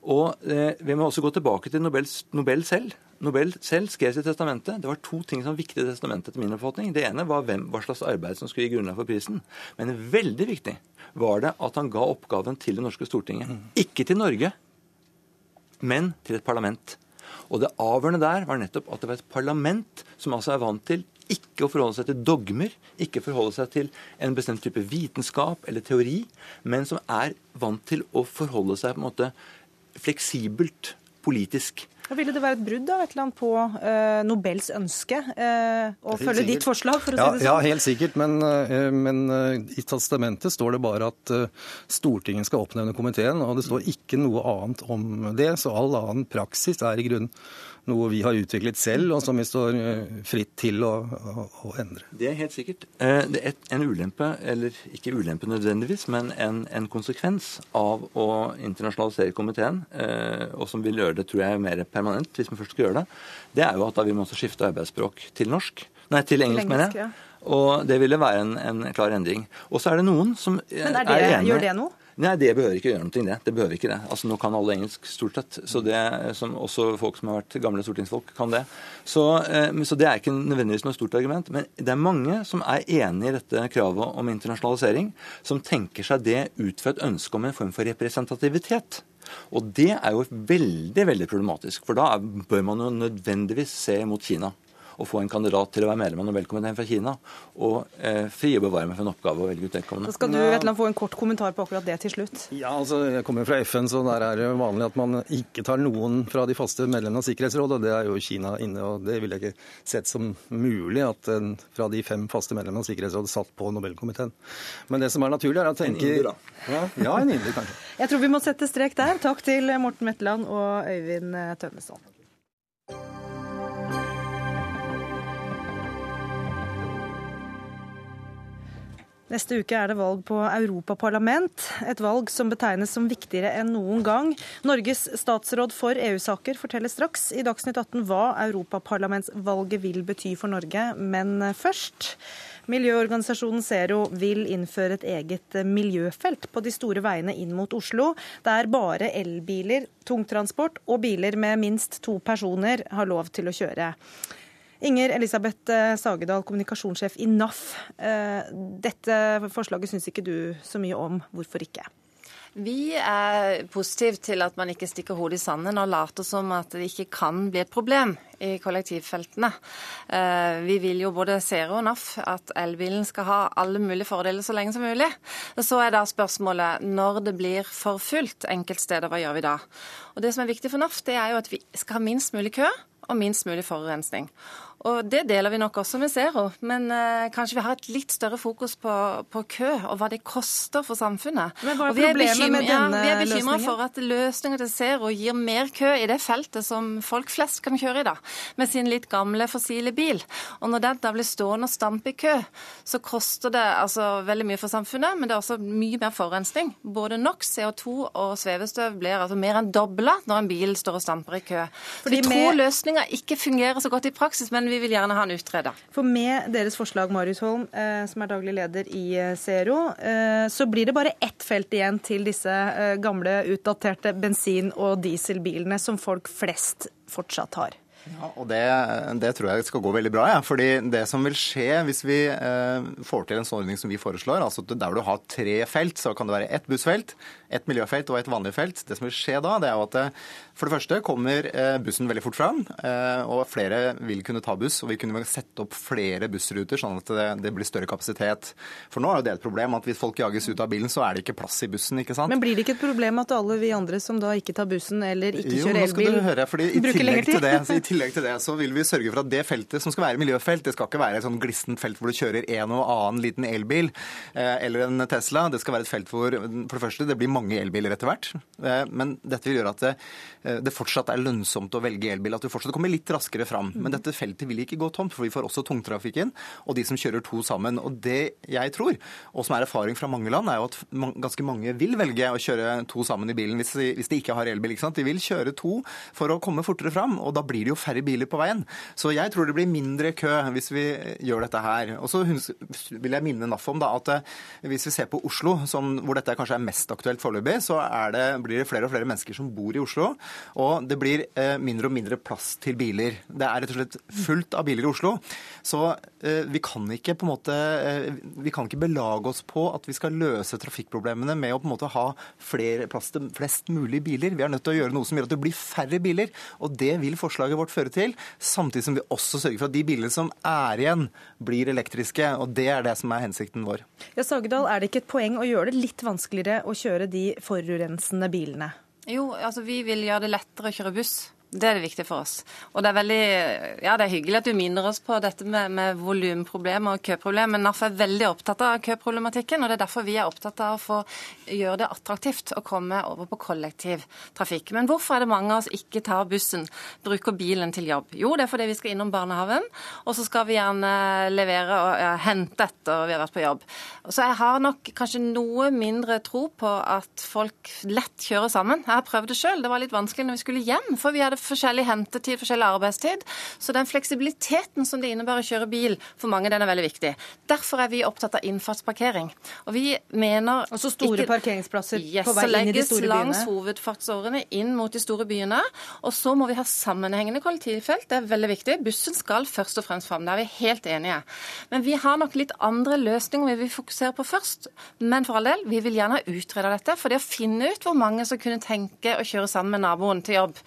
[0.00, 2.94] Og eh, Vi må også gå tilbake til Nobel, Nobel selv.
[3.20, 4.78] Nobel selv skrev sitt testamente.
[4.80, 6.32] Det var to ting som var viktige i testamentet.
[6.32, 6.94] til min oppfatning.
[6.96, 9.42] Det ene var hvem, hva slags arbeid som skulle gi grunnlag for prisen.
[9.76, 10.76] Men veldig viktig
[11.20, 13.52] var det at han ga oppgaven til det norske Stortinget.
[13.76, 14.52] Ikke til Norge,
[15.80, 16.96] men til et parlament.
[17.50, 20.84] Og det avgjørende der var nettopp at det var et parlament som altså er vant
[20.86, 25.68] til ikke å forholde seg til dogmer, ikke forholde seg til en bestemt type vitenskap
[25.70, 26.24] eller teori,
[26.62, 29.30] men som er vant til å forholde seg på en måte
[30.00, 31.86] fleksibelt politisk.
[32.10, 35.92] Da ville det være et brudd da, et eller annet på uh, Nobels ønske uh,
[36.02, 37.46] å følge ditt forslag, for å ja, si det sånn?
[37.46, 38.16] Ja, helt sikkert.
[38.18, 39.20] Men, uh, men
[39.78, 41.34] i testamentet står det bare at
[41.86, 45.52] Stortinget skal oppnevne komiteen, og det står ikke noe annet om det.
[45.62, 47.30] Så all annen praksis er i grunnen
[47.90, 51.74] noe vi har utviklet selv, og som vi står eh, fritt til å, å, å
[51.80, 52.06] endre.
[52.16, 52.86] Det er helt sikkert.
[53.02, 58.28] Eh, det er en ulempe, eller ikke ulempe nødvendigvis, men en, en konsekvens av å
[58.56, 62.76] internasjonalisere komiteen, eh, og som vil gjøre det tror jeg, mer permanent, hvis vi først
[62.76, 63.22] skal gjøre det,
[63.58, 65.86] det er jo at da vil man også skifte arbeidsspråk til norsk.
[66.10, 67.10] Nei, til engelsk, mener jeg.
[67.50, 69.46] Og det ville være en, en klar endring.
[69.70, 71.99] Og så er det noen som Men er, det, er enige Gjør det noe?
[72.20, 73.36] Nei, det behøver ikke gjøre noe, det.
[73.46, 73.98] Det behøver ikke det.
[74.10, 75.58] Altså, Nå kan alle engelsk, stort sett.
[75.70, 75.98] Så det,
[76.36, 78.64] som også folk som har vært gamle stortingsfolk, kan det.
[79.08, 81.52] Så, eh, så, det er ikke nødvendigvis noe stort argument.
[81.54, 85.12] Men det er mange som er enig i dette kravet om internasjonalisering,
[85.46, 89.02] som tenker seg det ut fra et ønske om en form for representativitet.
[89.54, 91.86] Og det er jo veldig, veldig problematisk.
[91.86, 94.52] For da bør man jo nødvendigvis se mot Kina
[95.00, 97.14] å få en kandidat til å være medlem av Nobelkomiteen fra Kina,
[97.60, 100.10] og eh, fri og bevare meg for en oppgave å velge ut vedkommende.
[100.10, 102.46] Da skal du Vetland, få en kort kommentar på akkurat det til slutt.
[102.56, 105.80] Ja, altså, Jeg kommer fra FN, så der er det vanlig at man ikke tar
[105.80, 108.84] noen fra de faste medlemmene av Sikkerhetsrådet, og det er jo Kina inne.
[108.84, 112.84] og Det ville jeg ikke sett som mulig at en fra de fem faste medlemmene
[112.84, 114.32] av Sikkerhetsrådet satt på Nobelkomiteen.
[114.92, 116.54] Men det som er naturlig, er å tenke En inder, da.
[116.68, 117.76] Ja, ja, en inder, kanskje.
[118.00, 119.20] Jeg tror vi må sette strek der.
[119.22, 122.19] Takk til Morten Metland og Øyvind Tønneson.
[129.30, 134.02] Neste uke er det valg på Europaparlament, et valg som betegnes som viktigere enn noen
[134.02, 134.32] gang.
[134.66, 140.88] Norges statsråd for EU-saker forteller straks i Dagsnytt 18 hva europaparlamentsvalget vil bety for Norge,
[140.98, 142.16] men først.
[142.70, 148.66] Miljøorganisasjonen Zero vil innføre et eget miljøfelt på de store veiene inn mot Oslo, der
[148.70, 153.94] bare elbiler, tungtransport og biler med minst to personer har lov til å kjøre.
[154.80, 157.62] Inger Elisabeth eh, Sagedal, kommunikasjonssjef i NAF.
[158.00, 158.48] Eh,
[158.80, 159.16] dette
[159.52, 161.20] forslaget syns ikke du så mye om.
[161.36, 161.84] Hvorfor ikke?
[162.50, 166.72] Vi er positive til at man ikke stikker hodet i sanden og later som at
[166.74, 169.52] det ikke kan bli et problem i kollektivfeltene.
[170.08, 174.42] Eh, vi vil jo både Zero og NAF at elbilen skal ha alle mulige fordeler
[174.42, 175.06] så lenge som mulig.
[175.60, 179.58] Så er da spørsmålet når det blir for fullt enkeltsteder, hva gjør vi da?
[180.16, 182.34] Og Det som er viktig for NAF, det er jo at vi skal ha minst
[182.34, 182.66] mulig kø
[183.10, 184.26] og minst mulig forurensning.
[184.88, 188.14] Og Det deler vi nok også med Zero, men eh, kanskje vi har et litt
[188.14, 188.92] større fokus på,
[189.28, 191.52] på, kø og hva det koster for samfunnet.
[191.66, 195.10] Men hva er problemet med denne ja, Vi er bekymra for at løsninga til Zero
[195.12, 198.14] gir mer kø i det feltet som folk flest kan kjøre i da,
[198.56, 200.22] med sin litt gamle fossile bil.
[200.64, 202.38] Og når den da blir stående og stampe i kø,
[202.84, 206.72] så koster det altså veldig mye for samfunnet, men det er også mye mer forurensning.
[206.80, 211.04] Både NOx, CO2 og svevestøv blir altså mer enn dobla når en bil står og
[211.04, 211.68] stamper i kø.
[212.06, 215.26] Fordi vi tror løsninga ikke fungerer så godt i praksis, men vi vil gjerne ha
[215.26, 215.74] den utreda.
[215.94, 220.46] For med deres forslag, Marius Holm, eh, som er daglig leder i eh, Zero, eh,
[220.52, 222.56] så blir det bare ett felt igjen til disse
[223.02, 227.78] gamle, utdaterte bensin- og dieselbilene som folk flest fortsatt har.
[228.08, 228.60] Ja, og det,
[229.20, 230.26] det, tror jeg skal gå veldig bra.
[230.32, 230.38] Ja.
[230.44, 234.00] Fordi det som vil skje hvis vi eh, får til en sånn ordning som vi
[234.00, 237.14] foreslår, altså der du har tre felt, så kan det være ett bussfelt,
[237.50, 238.82] ett miljøfelt og ett vanlig felt.
[238.86, 240.10] Det som vil skje da, det er jo at eh,
[240.54, 244.54] for det første kommer eh, bussen veldig fort fram, eh, og flere vil kunne ta
[244.58, 244.80] buss.
[244.84, 248.52] Og vi kunne sette opp flere bussruter, sånn at det, det blir større kapasitet.
[248.92, 251.04] For nå er jo det et problem at hvis folk jages ut av bilen, så
[251.06, 252.30] er det ikke plass i bussen, ikke sant.
[252.32, 255.02] Men blir det ikke et problem at alle vi andre som da ikke tar bussen
[255.06, 256.20] eller ikke kjører elbil,
[256.86, 257.40] bruker lengre tid?
[257.40, 260.10] Det, I tillegg til det så vil vi sørge for at det feltet som skal
[260.10, 262.84] være miljøfelt, det skal ikke være et sånn glissent felt hvor du kjører en og
[262.84, 263.90] annen liten elbil
[264.34, 265.48] eller en Tesla.
[265.50, 268.32] Det skal være et felt hvor for det første det blir mange elbiler etter hvert.
[268.92, 269.92] Men dette vil gjøre at det,
[270.66, 272.36] det fortsatt er lønnsomt å velge elbil.
[272.36, 273.72] At du fortsatt kommer litt raskere fram.
[273.76, 276.32] Men dette feltet vil ikke gå tomt, for vi får også tungtrafikken
[276.66, 277.80] og de som kjører to sammen.
[277.80, 278.98] Og det jeg tror,
[279.32, 280.78] og som er erfaring fra mange land, er jo at
[281.24, 284.36] ganske mange vil velge å kjøre to sammen i bilen hvis de, hvis de ikke
[284.36, 284.74] har elbil.
[284.74, 284.98] Ikke sant?
[284.98, 285.78] De vil kjøre to
[286.16, 288.64] for å komme fortere fram, og da blir det jo færre biler på veien.
[288.98, 290.84] Så jeg tror det blir mindre kø hvis vi
[291.26, 291.94] gjør dette her.
[292.00, 294.36] Og så vil jeg minne NAF om da, at eh,
[294.70, 297.78] hvis vi ser på Oslo, som, hvor dette kanskje er mest aktuelt foreløpig, så
[298.14, 300.12] det, blir det flere og flere mennesker som bor i Oslo.
[300.60, 303.20] Og det blir eh, mindre og mindre plass til biler.
[303.28, 305.16] Det er rett og slett fullt av biler i Oslo.
[305.66, 305.82] Så
[306.22, 307.56] eh, vi kan ikke på en måte
[308.40, 311.74] vi kan ikke belage oss på at vi skal løse trafikkproblemene med å på en
[311.74, 312.06] måte ha
[312.42, 314.34] flere, plass til flest mulig biler.
[314.36, 316.32] Vi er nødt til å gjøre noe som gjør at det blir færre biler.
[316.60, 319.84] Og det vil forslaget vårt føre til, samtidig som vi også sørger for at de
[319.86, 321.06] bilene som er igjen,
[321.38, 322.32] blir elektriske.
[322.40, 323.84] Og det er det som er hensikten vår.
[324.16, 327.19] Ja, Sagedal, er det ikke et poeng å gjøre det litt vanskeligere å kjøre de
[327.44, 328.70] forurensende bilene?
[329.10, 331.14] Jo, altså vi vil gjøre det lettere å kjøre buss.
[331.50, 332.44] Det er det viktig for oss.
[332.76, 333.22] Og det er veldig,
[333.82, 337.56] ja, det er hyggelig at du minner oss på dette med, med volumproblemer og køproblem.
[337.56, 340.76] Men NAF er veldig opptatt av køproblematikken, og det er derfor vi er opptatt av
[340.76, 340.98] å få
[341.50, 344.70] gjøre det attraktivt å komme over på kollektivtrafikk.
[344.76, 346.68] Men hvorfor er det mange av oss ikke tar bussen,
[347.02, 348.14] bruker bilen til jobb?
[348.14, 349.66] Jo, det er fordi vi skal innom barnehagen,
[350.06, 350.94] og så skal vi gjerne
[351.34, 353.66] levere og ja, hente etter vi har vært på jobb.
[354.06, 358.86] Så jeg har nok kanskje noe mindre tro på at folk lett kjører sammen.
[358.86, 359.66] Jeg har prøvd det sjøl.
[359.66, 360.94] Det var litt vanskelig når vi skulle hjem.
[361.00, 363.24] for vi hadde forskjellig hentetid, forskjellig arbeidstid.
[363.58, 367.14] Så den fleksibiliteten som det innebærer å kjøre bil, for mange den er veldig viktig.
[367.50, 369.30] Derfor er vi opptatt av innfartsparkering.
[369.66, 373.00] Og vi mener Altså store ikke, parkeringsplasser yes, på vei inn i de store byene?
[373.00, 375.60] Så legges langs hovedfartsårene inn mot de store byene.
[376.06, 378.08] Og så må vi ha sammenhengende kollektivfelt.
[378.10, 378.78] Det er veldig viktig.
[378.86, 380.26] Bussen skal først og fremst fram.
[380.28, 381.20] Der er vi helt enige.
[381.72, 384.70] Men vi har nok litt andre løsninger vi vil fokusere på først.
[385.00, 386.96] Men for all del, vi vil gjerne ha utreda dette.
[387.00, 390.22] For det å finne ut hvor mange som kunne tenke å kjøre sammen med naboen
[390.26, 390.60] til jobb.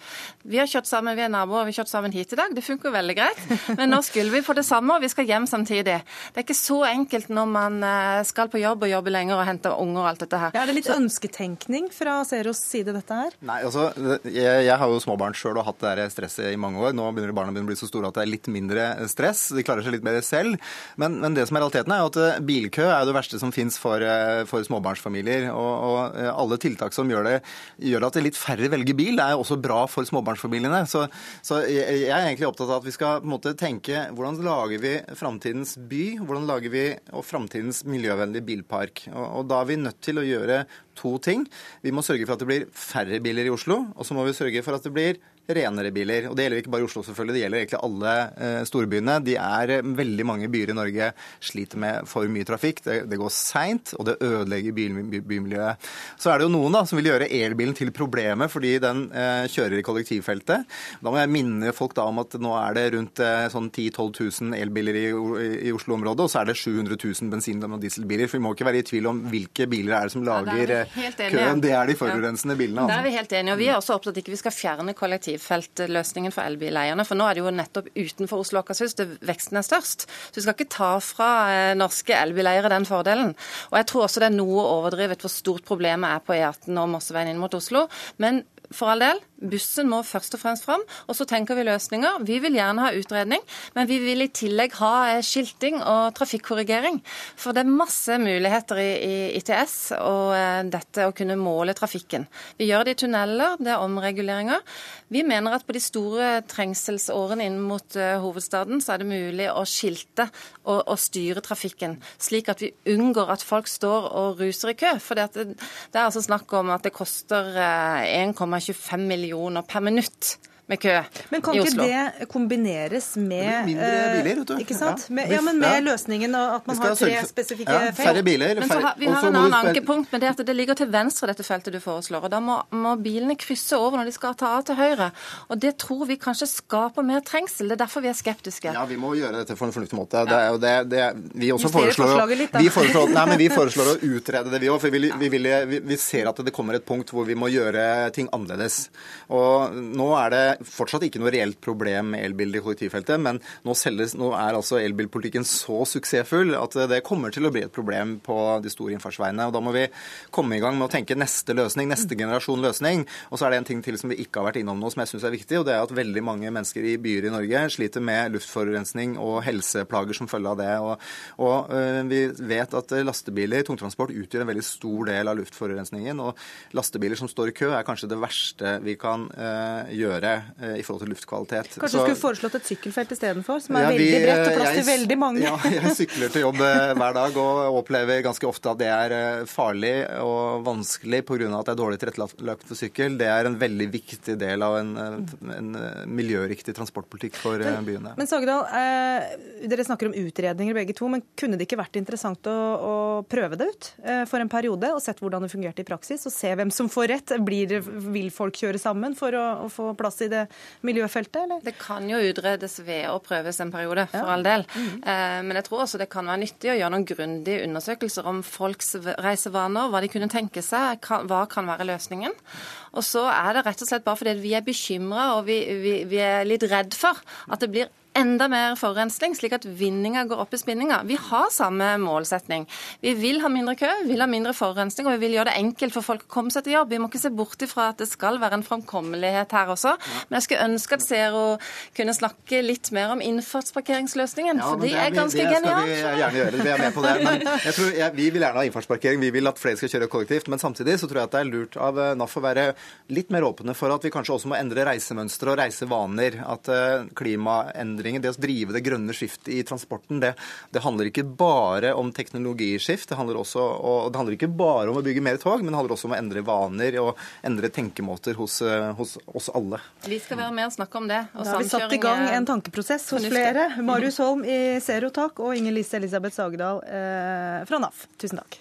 [0.44, 2.54] Vi har kjørt sammen, vi er naboer, vi har kjørt sammen hit i dag.
[2.54, 3.42] Det funker veldig greit.
[3.78, 5.98] Men nå skulle vi få det samme, og vi skal hjem samtidig.
[6.04, 9.46] Det er ikke så enkelt når man eh, skal på jobb og jobbe lenger og
[9.48, 10.54] hente unger og alt dette her.
[10.56, 13.36] Ja, er det litt ønsketenkning fra Zeros side, dette her?
[13.44, 13.90] Nei, altså,
[14.28, 16.96] jeg, jeg har jo småbarn sjøl og hatt det der stresset i mange år.
[16.96, 19.46] Nå begynner barna å bli så store at det er litt mindre stress.
[19.54, 20.58] De klarer seg litt mer selv.
[21.00, 23.52] Men, men det som er realiteten, er jo at eh, bilkø er det verste som
[23.54, 25.50] fins for, eh, for, småbarnsfamilier.
[25.52, 27.36] Og, og, alle tiltak som gjør, det,
[27.90, 30.84] gjør at det litt færre velger bil, er også bra for småbarnsfamilier familiene.
[30.86, 31.04] Så,
[31.44, 34.82] så jeg, er egentlig opptatt av at vi skal på en måte tenke hvordan lager
[34.82, 39.06] vi framtidens by, hvordan lager vi og framtidens miljøvennlige bilpark.
[39.12, 40.64] Og, og da er vi nødt til å gjøre
[40.98, 41.46] to ting.
[41.82, 44.36] Vi må sørge for at det blir færre biler i Oslo, og så må vi
[44.36, 46.28] sørge for at det blir renere biler.
[46.30, 48.14] Og Det gjelder ikke bare Oslo, selvfølgelig, det gjelder egentlig alle
[48.46, 49.18] eh, storbyene.
[49.24, 51.10] De er eh, Veldig mange byer i Norge
[51.44, 52.82] sliter med for mye trafikk.
[52.84, 55.90] Det, det går seint, og det ødelegger by, by, bymiljøet.
[56.20, 59.44] Så er det jo noen da, som vil gjøre elbilen til problemet fordi den eh,
[59.52, 60.74] kjører i kollektivfeltet.
[61.00, 63.92] Da må jeg minne folk da om at nå er det rundt eh, sånn 10
[63.94, 65.06] 000-12 000 elbiler i,
[65.68, 68.30] i Oslo-området, og så er det 700 000 bensin- og dieselbiler.
[68.30, 70.82] For vi må ikke være i tvil om hvilke biler er det som lager ja,
[71.20, 71.62] køen.
[71.64, 72.84] Det er de forurensende bilene.
[72.84, 72.92] Altså.
[72.94, 73.54] Der er vi helt enige.
[73.54, 77.04] og Vi er også opptatt av at ikke vi skal fjerne kollektiv kollektivfeltløsningen for elbileierne.
[77.04, 80.06] For nå er det jo nettopp utenfor Oslo og Akershus det veksten er størst.
[80.06, 83.34] Så vi skal ikke ta fra eh, norske elbileiere den fordelen.
[83.70, 86.90] Og jeg tror også det er noe overdrevet hvor stort problemet er på E18 og
[86.94, 87.86] Mosseveien inn mot Oslo.
[88.18, 90.82] Men for all del, bussen må først og fremst fram.
[91.08, 92.22] Og så tenker vi løsninger.
[92.26, 93.42] Vi vil gjerne ha utredning,
[93.76, 97.00] men vi vil i tillegg ha eh, skilting og trafikkorrigering.
[97.40, 102.26] For det er masse muligheter i, i ITS og eh, dette å kunne måle trafikken.
[102.58, 104.62] Vi gjør det i tunneler, det er omreguleringer.
[105.12, 109.46] Vi mener at på de store trengselsårene inn mot uh, hovedstaden, så er det mulig
[109.52, 110.26] å skilte
[110.64, 114.94] og, og, styre trafikken, slik at vi unngår at folk står og ruser i kø.
[115.04, 115.54] For det, det,
[115.92, 118.00] er altså snakk om at det koster uh,
[118.32, 120.92] 1,25 millioner per minutt med kø
[121.30, 124.54] Men kan ikke det kombineres med mindre eh, biler, vet du.
[124.62, 125.06] Ikke sant?
[125.10, 125.14] Ja.
[125.18, 125.80] Med, ja, men med Ja.
[125.92, 127.98] løsningen og at man har tre spesifikke ja, felt.
[128.08, 128.54] Færre biler.
[128.54, 130.74] Men så færre- har, vi har en annen ankepunkt, men det er at det ligger
[130.80, 132.24] til venstre dette feltet du foreslår.
[132.24, 135.10] og Da må, må bilene krysse over når de skal ta av til høyre.
[135.50, 137.68] Og Det tror vi kanskje skaper mer trengsel.
[137.68, 138.72] Det er derfor vi er skeptiske.
[138.72, 140.24] Ja, vi må gjøre dette på en fornuftig måte.
[140.24, 143.92] Det er jo det, det vi også foreslår, litt, vi, foreslår, nei, men vi foreslår
[143.94, 144.80] å utrede det, vi òg.
[144.80, 147.52] For vi, vi, vil- vi, vi ser at det kommer et punkt hvor vi må
[147.52, 148.88] gjøre ting annerledes.
[149.28, 153.74] Og Nå er det fortsatt ikke noe reelt problem med elbil i kollektivfeltet, men nå,
[153.78, 158.18] selges, nå er altså elbilpolitikken så suksessfull at det kommer til å bli et problem
[158.24, 159.48] på de store innfartsveiene.
[159.48, 159.86] og Da må vi
[160.34, 163.04] komme i gang med å tenke neste løsning, neste generasjon løsning.
[163.30, 165.04] Og så er det en ting til som vi ikke har vært innom nå, som
[165.04, 165.58] jeg syns er viktig.
[165.60, 169.44] og det er at Veldig mange mennesker i byer i Norge sliter med luftforurensning og
[169.46, 170.72] helseplager som følge av det.
[170.82, 171.04] Og,
[171.46, 176.22] og øh, vi vet at lastebiler, tungtransport, utgjør en veldig stor del av luftforurensningen.
[176.24, 180.34] Og lastebiler som står i kø, er kanskje det verste vi kan øh, gjøre
[180.78, 181.74] i forhold til luftkvalitet.
[181.78, 184.68] Kanskje Så- du skulle foreslått et sykkelfelt istedenfor, som er ja, veldig bredt og plass
[184.74, 185.40] jeg- til veldig mange.
[185.44, 189.14] Ja, jeg sykler til jobb eh, hver dag og opplever ganske ofte at det er
[189.14, 191.50] eh, farlig og vanskelig pga.
[191.58, 193.18] at det er dårlig tilrettelagt for sykkel.
[193.18, 197.84] Det er en veldig viktig del av en, eh, en eh, miljøriktig transportpolitikk for men,
[197.86, 198.14] byene.
[198.16, 199.36] Men Sagedal, eh,
[199.68, 202.56] dere snakker om utredninger begge to, men kunne det ikke vært interessant å,
[202.90, 202.94] å
[203.28, 206.32] prøve det ut eh, for en periode og sett hvordan det fungerte i praksis, og
[206.34, 207.34] se hvem som får rett?
[207.44, 210.33] Blir vil folk kjøre sammen for å, å få plass i det
[210.86, 211.60] miljøfeltet, eller?
[211.64, 214.66] Det kan jo utredes ved å prøves en periode, for all del.
[214.76, 218.42] Eh, Men jeg tror også det kan være nyttig å gjøre noen grundige undersøkelser om
[218.42, 218.94] folks
[219.24, 222.32] reisevaner, hva de kunne tenke seg, kan- hva kan være løsningen.
[222.94, 225.94] Og så er det rett og slett bare fordi vi er bekymra og vi, vi,
[226.04, 227.14] vi er litt redd for
[227.50, 231.00] at det blir enda mer forurensning, slik at vinninga går opp i spinninga.
[231.08, 232.66] Vi har samme målsetning.
[233.02, 235.56] Vi vil ha mindre kø, vi vil ha mindre forurensning, og vi vil gjøre det
[235.60, 236.92] enkelt for folk å komme seg til jobb.
[236.94, 239.96] Vi må ikke se bort ifra at det skal være en framkommelighet her også.
[240.28, 241.44] Men jeg skulle ønske at Zero
[241.96, 245.86] kunne snakke litt mer om innfartsparkeringsløsningen, Ja, for de det det er ganske geniale.
[245.88, 246.62] det skal vi gjerne gjøre.
[246.64, 247.14] Vi er med på det.
[247.24, 249.20] Men jeg tror, jeg, vi vil gjerne ha innfartsparkering.
[249.20, 250.48] Vi vil at flere skal kjøre kollektivt.
[250.48, 252.66] Men samtidig så tror jeg at det er lurt av eh, NAF å være
[253.14, 256.38] litt mer åpne for at vi kanskje også må endre reisemønstre og reisevaner.
[256.46, 257.06] At eh,
[258.04, 260.34] klimaendringer, det å drive det grønne skiftet i transporten, det,
[260.70, 263.08] det handler ikke bare om teknologiskift.
[263.08, 265.78] Det handler, også, og det handler ikke bare om å bygge mer tog, men det
[265.78, 269.80] handler også om å endre vaner og endre tenkemåter hos, eh, hos oss alle.
[270.06, 271.22] Vi skal være med og snakke om det.
[271.34, 273.70] Og Da har vi satt i gang en tankeprosess hos flere.
[273.82, 278.06] Marius Holm i Zero Takk og Inger Lise Elisabeth Sagedal eh, fra NAF.
[278.20, 278.60] Tusen takk.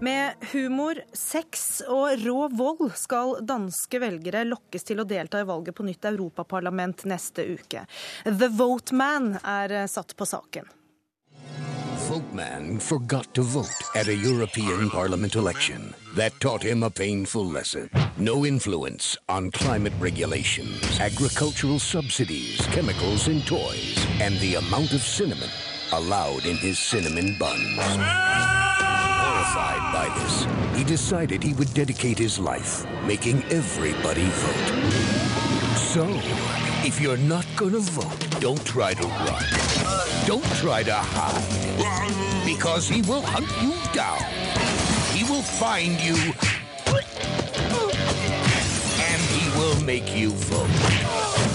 [0.00, 5.74] Med humor, sex og rå vold skal danske velgere lokkes til å delta i valget
[5.74, 7.82] på nytt europaparlament neste uke.
[8.24, 10.68] The Vote Man er eh, satt på saken.
[12.08, 15.92] Voteman forgot to vote at a European Parliament election.
[16.16, 17.90] That taught him a painful lesson.
[18.16, 25.50] No influence on climate regulations, agricultural subsidies, chemicals in toys, and the amount of cinnamon
[25.92, 28.67] allowed in his cinnamon buns.
[29.50, 35.78] Horrified by this, he decided he would dedicate his life making everybody vote.
[35.78, 36.06] So,
[36.86, 39.44] if you're not gonna vote, don't try to run.
[40.26, 42.44] Don't try to hide.
[42.44, 44.20] Because he will hunt you down.
[45.16, 46.16] He will find you.
[49.00, 51.47] And he will make you vote.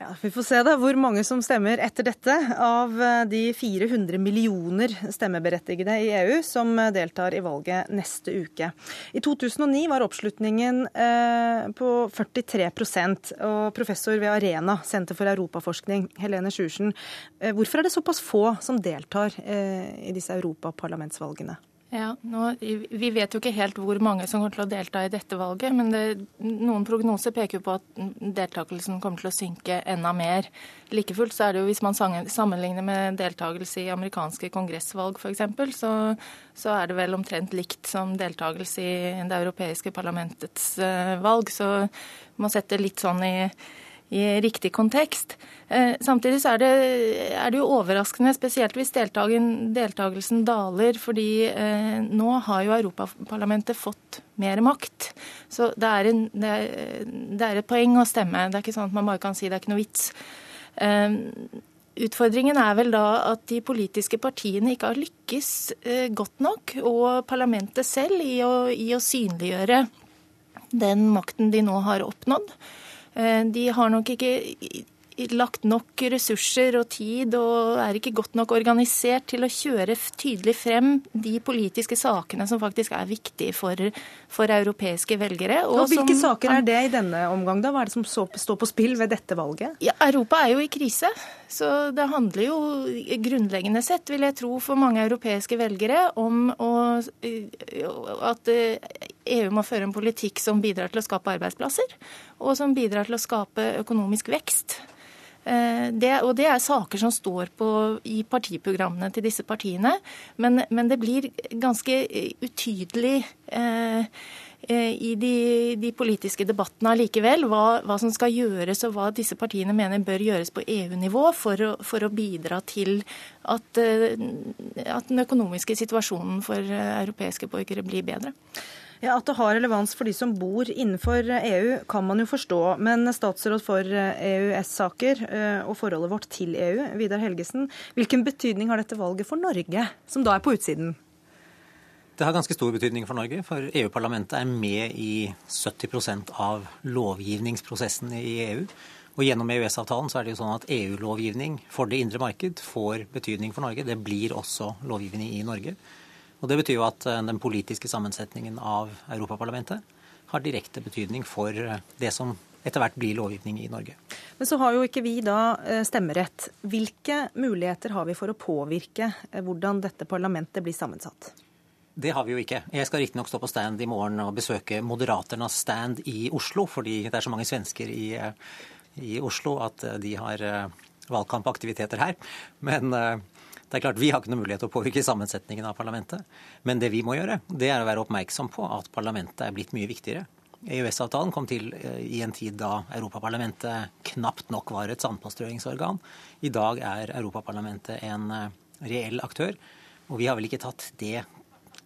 [0.00, 4.20] Ja, Vi får se da hvor mange som stemmer etter dette av eh, de 400
[4.22, 8.70] millioner stemmeberettigede i EU som eh, deltar i valget neste uke.
[9.10, 16.54] I 2009 var oppslutningen eh, på 43% og professor ved Arena, Senter for europaforskning, Helene
[16.54, 16.94] Sjursen,
[17.42, 21.58] hvorfor er det såpass få som deltar i disse europaparlamentsvalgene?
[21.88, 25.12] Ja, nå, Vi vet jo ikke helt hvor mange som kommer til å delta i
[25.12, 26.02] dette valget, men det,
[26.44, 27.86] noen prognoser peker jo på at
[28.36, 30.50] deltakelsen kommer til å synke enda mer.
[30.92, 35.40] Like fullt så er det jo, hvis man sammenligner med deltakelse i amerikanske kongressvalg f.eks.,
[35.78, 35.94] så,
[36.52, 41.48] så er det vel omtrent likt som deltakelse i det europeiske parlamentets uh, valg.
[41.48, 41.70] Så
[42.36, 43.36] man setter litt sånn i
[44.08, 45.36] i riktig kontekst.
[45.68, 46.70] Eh, samtidig er det,
[47.36, 54.22] er det jo overraskende, spesielt hvis deltakelsen daler, fordi eh, nå har jo Europaparlamentet fått
[54.40, 55.10] mer makt.
[55.52, 58.48] Så det er, en, det, er, det er, et poeng å stemme.
[58.48, 60.08] Det er ikke sånn at man bare kan si det er ikke noe vits.
[60.80, 61.20] Eh,
[62.08, 67.28] utfordringen er vel da at de politiske partiene ikke har lykkes eh, godt nok, og
[67.28, 69.84] parlamentet selv, i å, i å synliggjøre
[70.68, 72.52] den makten de nå har oppnådd.
[73.18, 74.30] De har nok ikke
[75.34, 80.54] lagt nok ressurser og tid og er ikke godt nok organisert til å kjøre tydelig
[80.60, 83.80] frem de politiske sakene som faktisk er viktige for,
[84.30, 85.64] for europeiske velgere.
[85.66, 87.62] Og, og Hvilke som, saker er det i denne omgang?
[87.64, 87.72] da?
[87.74, 89.78] Hva er det som står på spill ved dette valget?
[89.82, 91.10] Ja, Europa er jo i krise.
[91.50, 92.58] Så det handler jo
[93.24, 96.72] grunnleggende sett, vil jeg tro, for mange europeiske velgere om å,
[98.30, 98.52] at
[99.36, 101.96] EU må føre en politikk som bidrar til å skape arbeidsplasser,
[102.40, 104.80] og som bidrar til å skape økonomisk vekst.
[105.44, 107.70] Eh, det, og det er saker som står på,
[108.08, 109.96] i partiprogrammene til disse partiene.
[110.36, 112.02] Men, men det blir ganske
[112.44, 113.22] utydelig
[113.52, 114.06] eh,
[114.62, 119.36] Eh, i de, de, politiske debattene allikevel hva, hva, som skal gjøres og hva disse
[119.38, 122.98] partiene mener bør gjøres på EU-nivå for, for, å bidra til
[123.46, 124.18] at, eh,
[124.82, 128.34] at, den økonomiske situasjonen for eh, europeiske borgere blir bedre.
[129.00, 132.60] Ja, At det har relevans for de som bor innenfor EU, kan man jo forstå.
[132.82, 135.22] Men statsråd for EØS-saker
[135.68, 140.26] og forholdet vårt til EU, Vidar Helgesen, hvilken betydning har dette valget for Norge, som
[140.26, 140.96] da er på utsiden?
[142.18, 148.10] Det har ganske stor betydning for Norge, for EU-parlamentet er med i 70% av lovgivningsprosessen
[148.18, 148.64] i EU.
[149.14, 153.06] Og Gjennom EØS-avtalen så er det jo sånn at EU-lovgivning for det indre marked får
[153.14, 153.86] betydning for Norge.
[153.86, 155.76] Det blir også lovgivning i Norge.
[156.40, 159.96] Og Det betyr jo at eh, den politiske sammensetningen av Europaparlamentet
[160.28, 162.36] har direkte betydning for eh, det som
[162.66, 163.96] etter hvert blir lovgivning i Norge.
[164.38, 166.50] Men så har jo ikke vi da eh, stemmerett.
[166.62, 171.32] Hvilke muligheter har vi for å påvirke hvordan dette parlamentet blir sammensatt?
[171.98, 172.60] Det har vi jo ikke.
[172.70, 177.00] Jeg skal riktignok stå på stand i morgen og besøke Moderaternas stand i Oslo, fordi
[177.08, 178.12] det er så mange svensker i,
[179.02, 180.44] i Oslo at de har
[181.10, 182.14] valgkampaktiviteter her.
[182.62, 182.94] Men
[183.68, 186.24] det er klart, Vi har ikke noen mulighet til å påvirke sammensetningen av parlamentet.
[186.64, 189.74] Men det vi må gjøre, det er å være oppmerksom på at parlamentet er blitt
[189.76, 190.26] mye viktigere.
[190.66, 196.00] EØS-avtalen kom til eh, i en tid da Europaparlamentet knapt nok var et sandpåstrøingsorgan.
[196.42, 198.32] I dag er Europaparlamentet en
[198.80, 199.54] reell aktør.
[200.08, 201.22] Og vi har vel ikke tatt det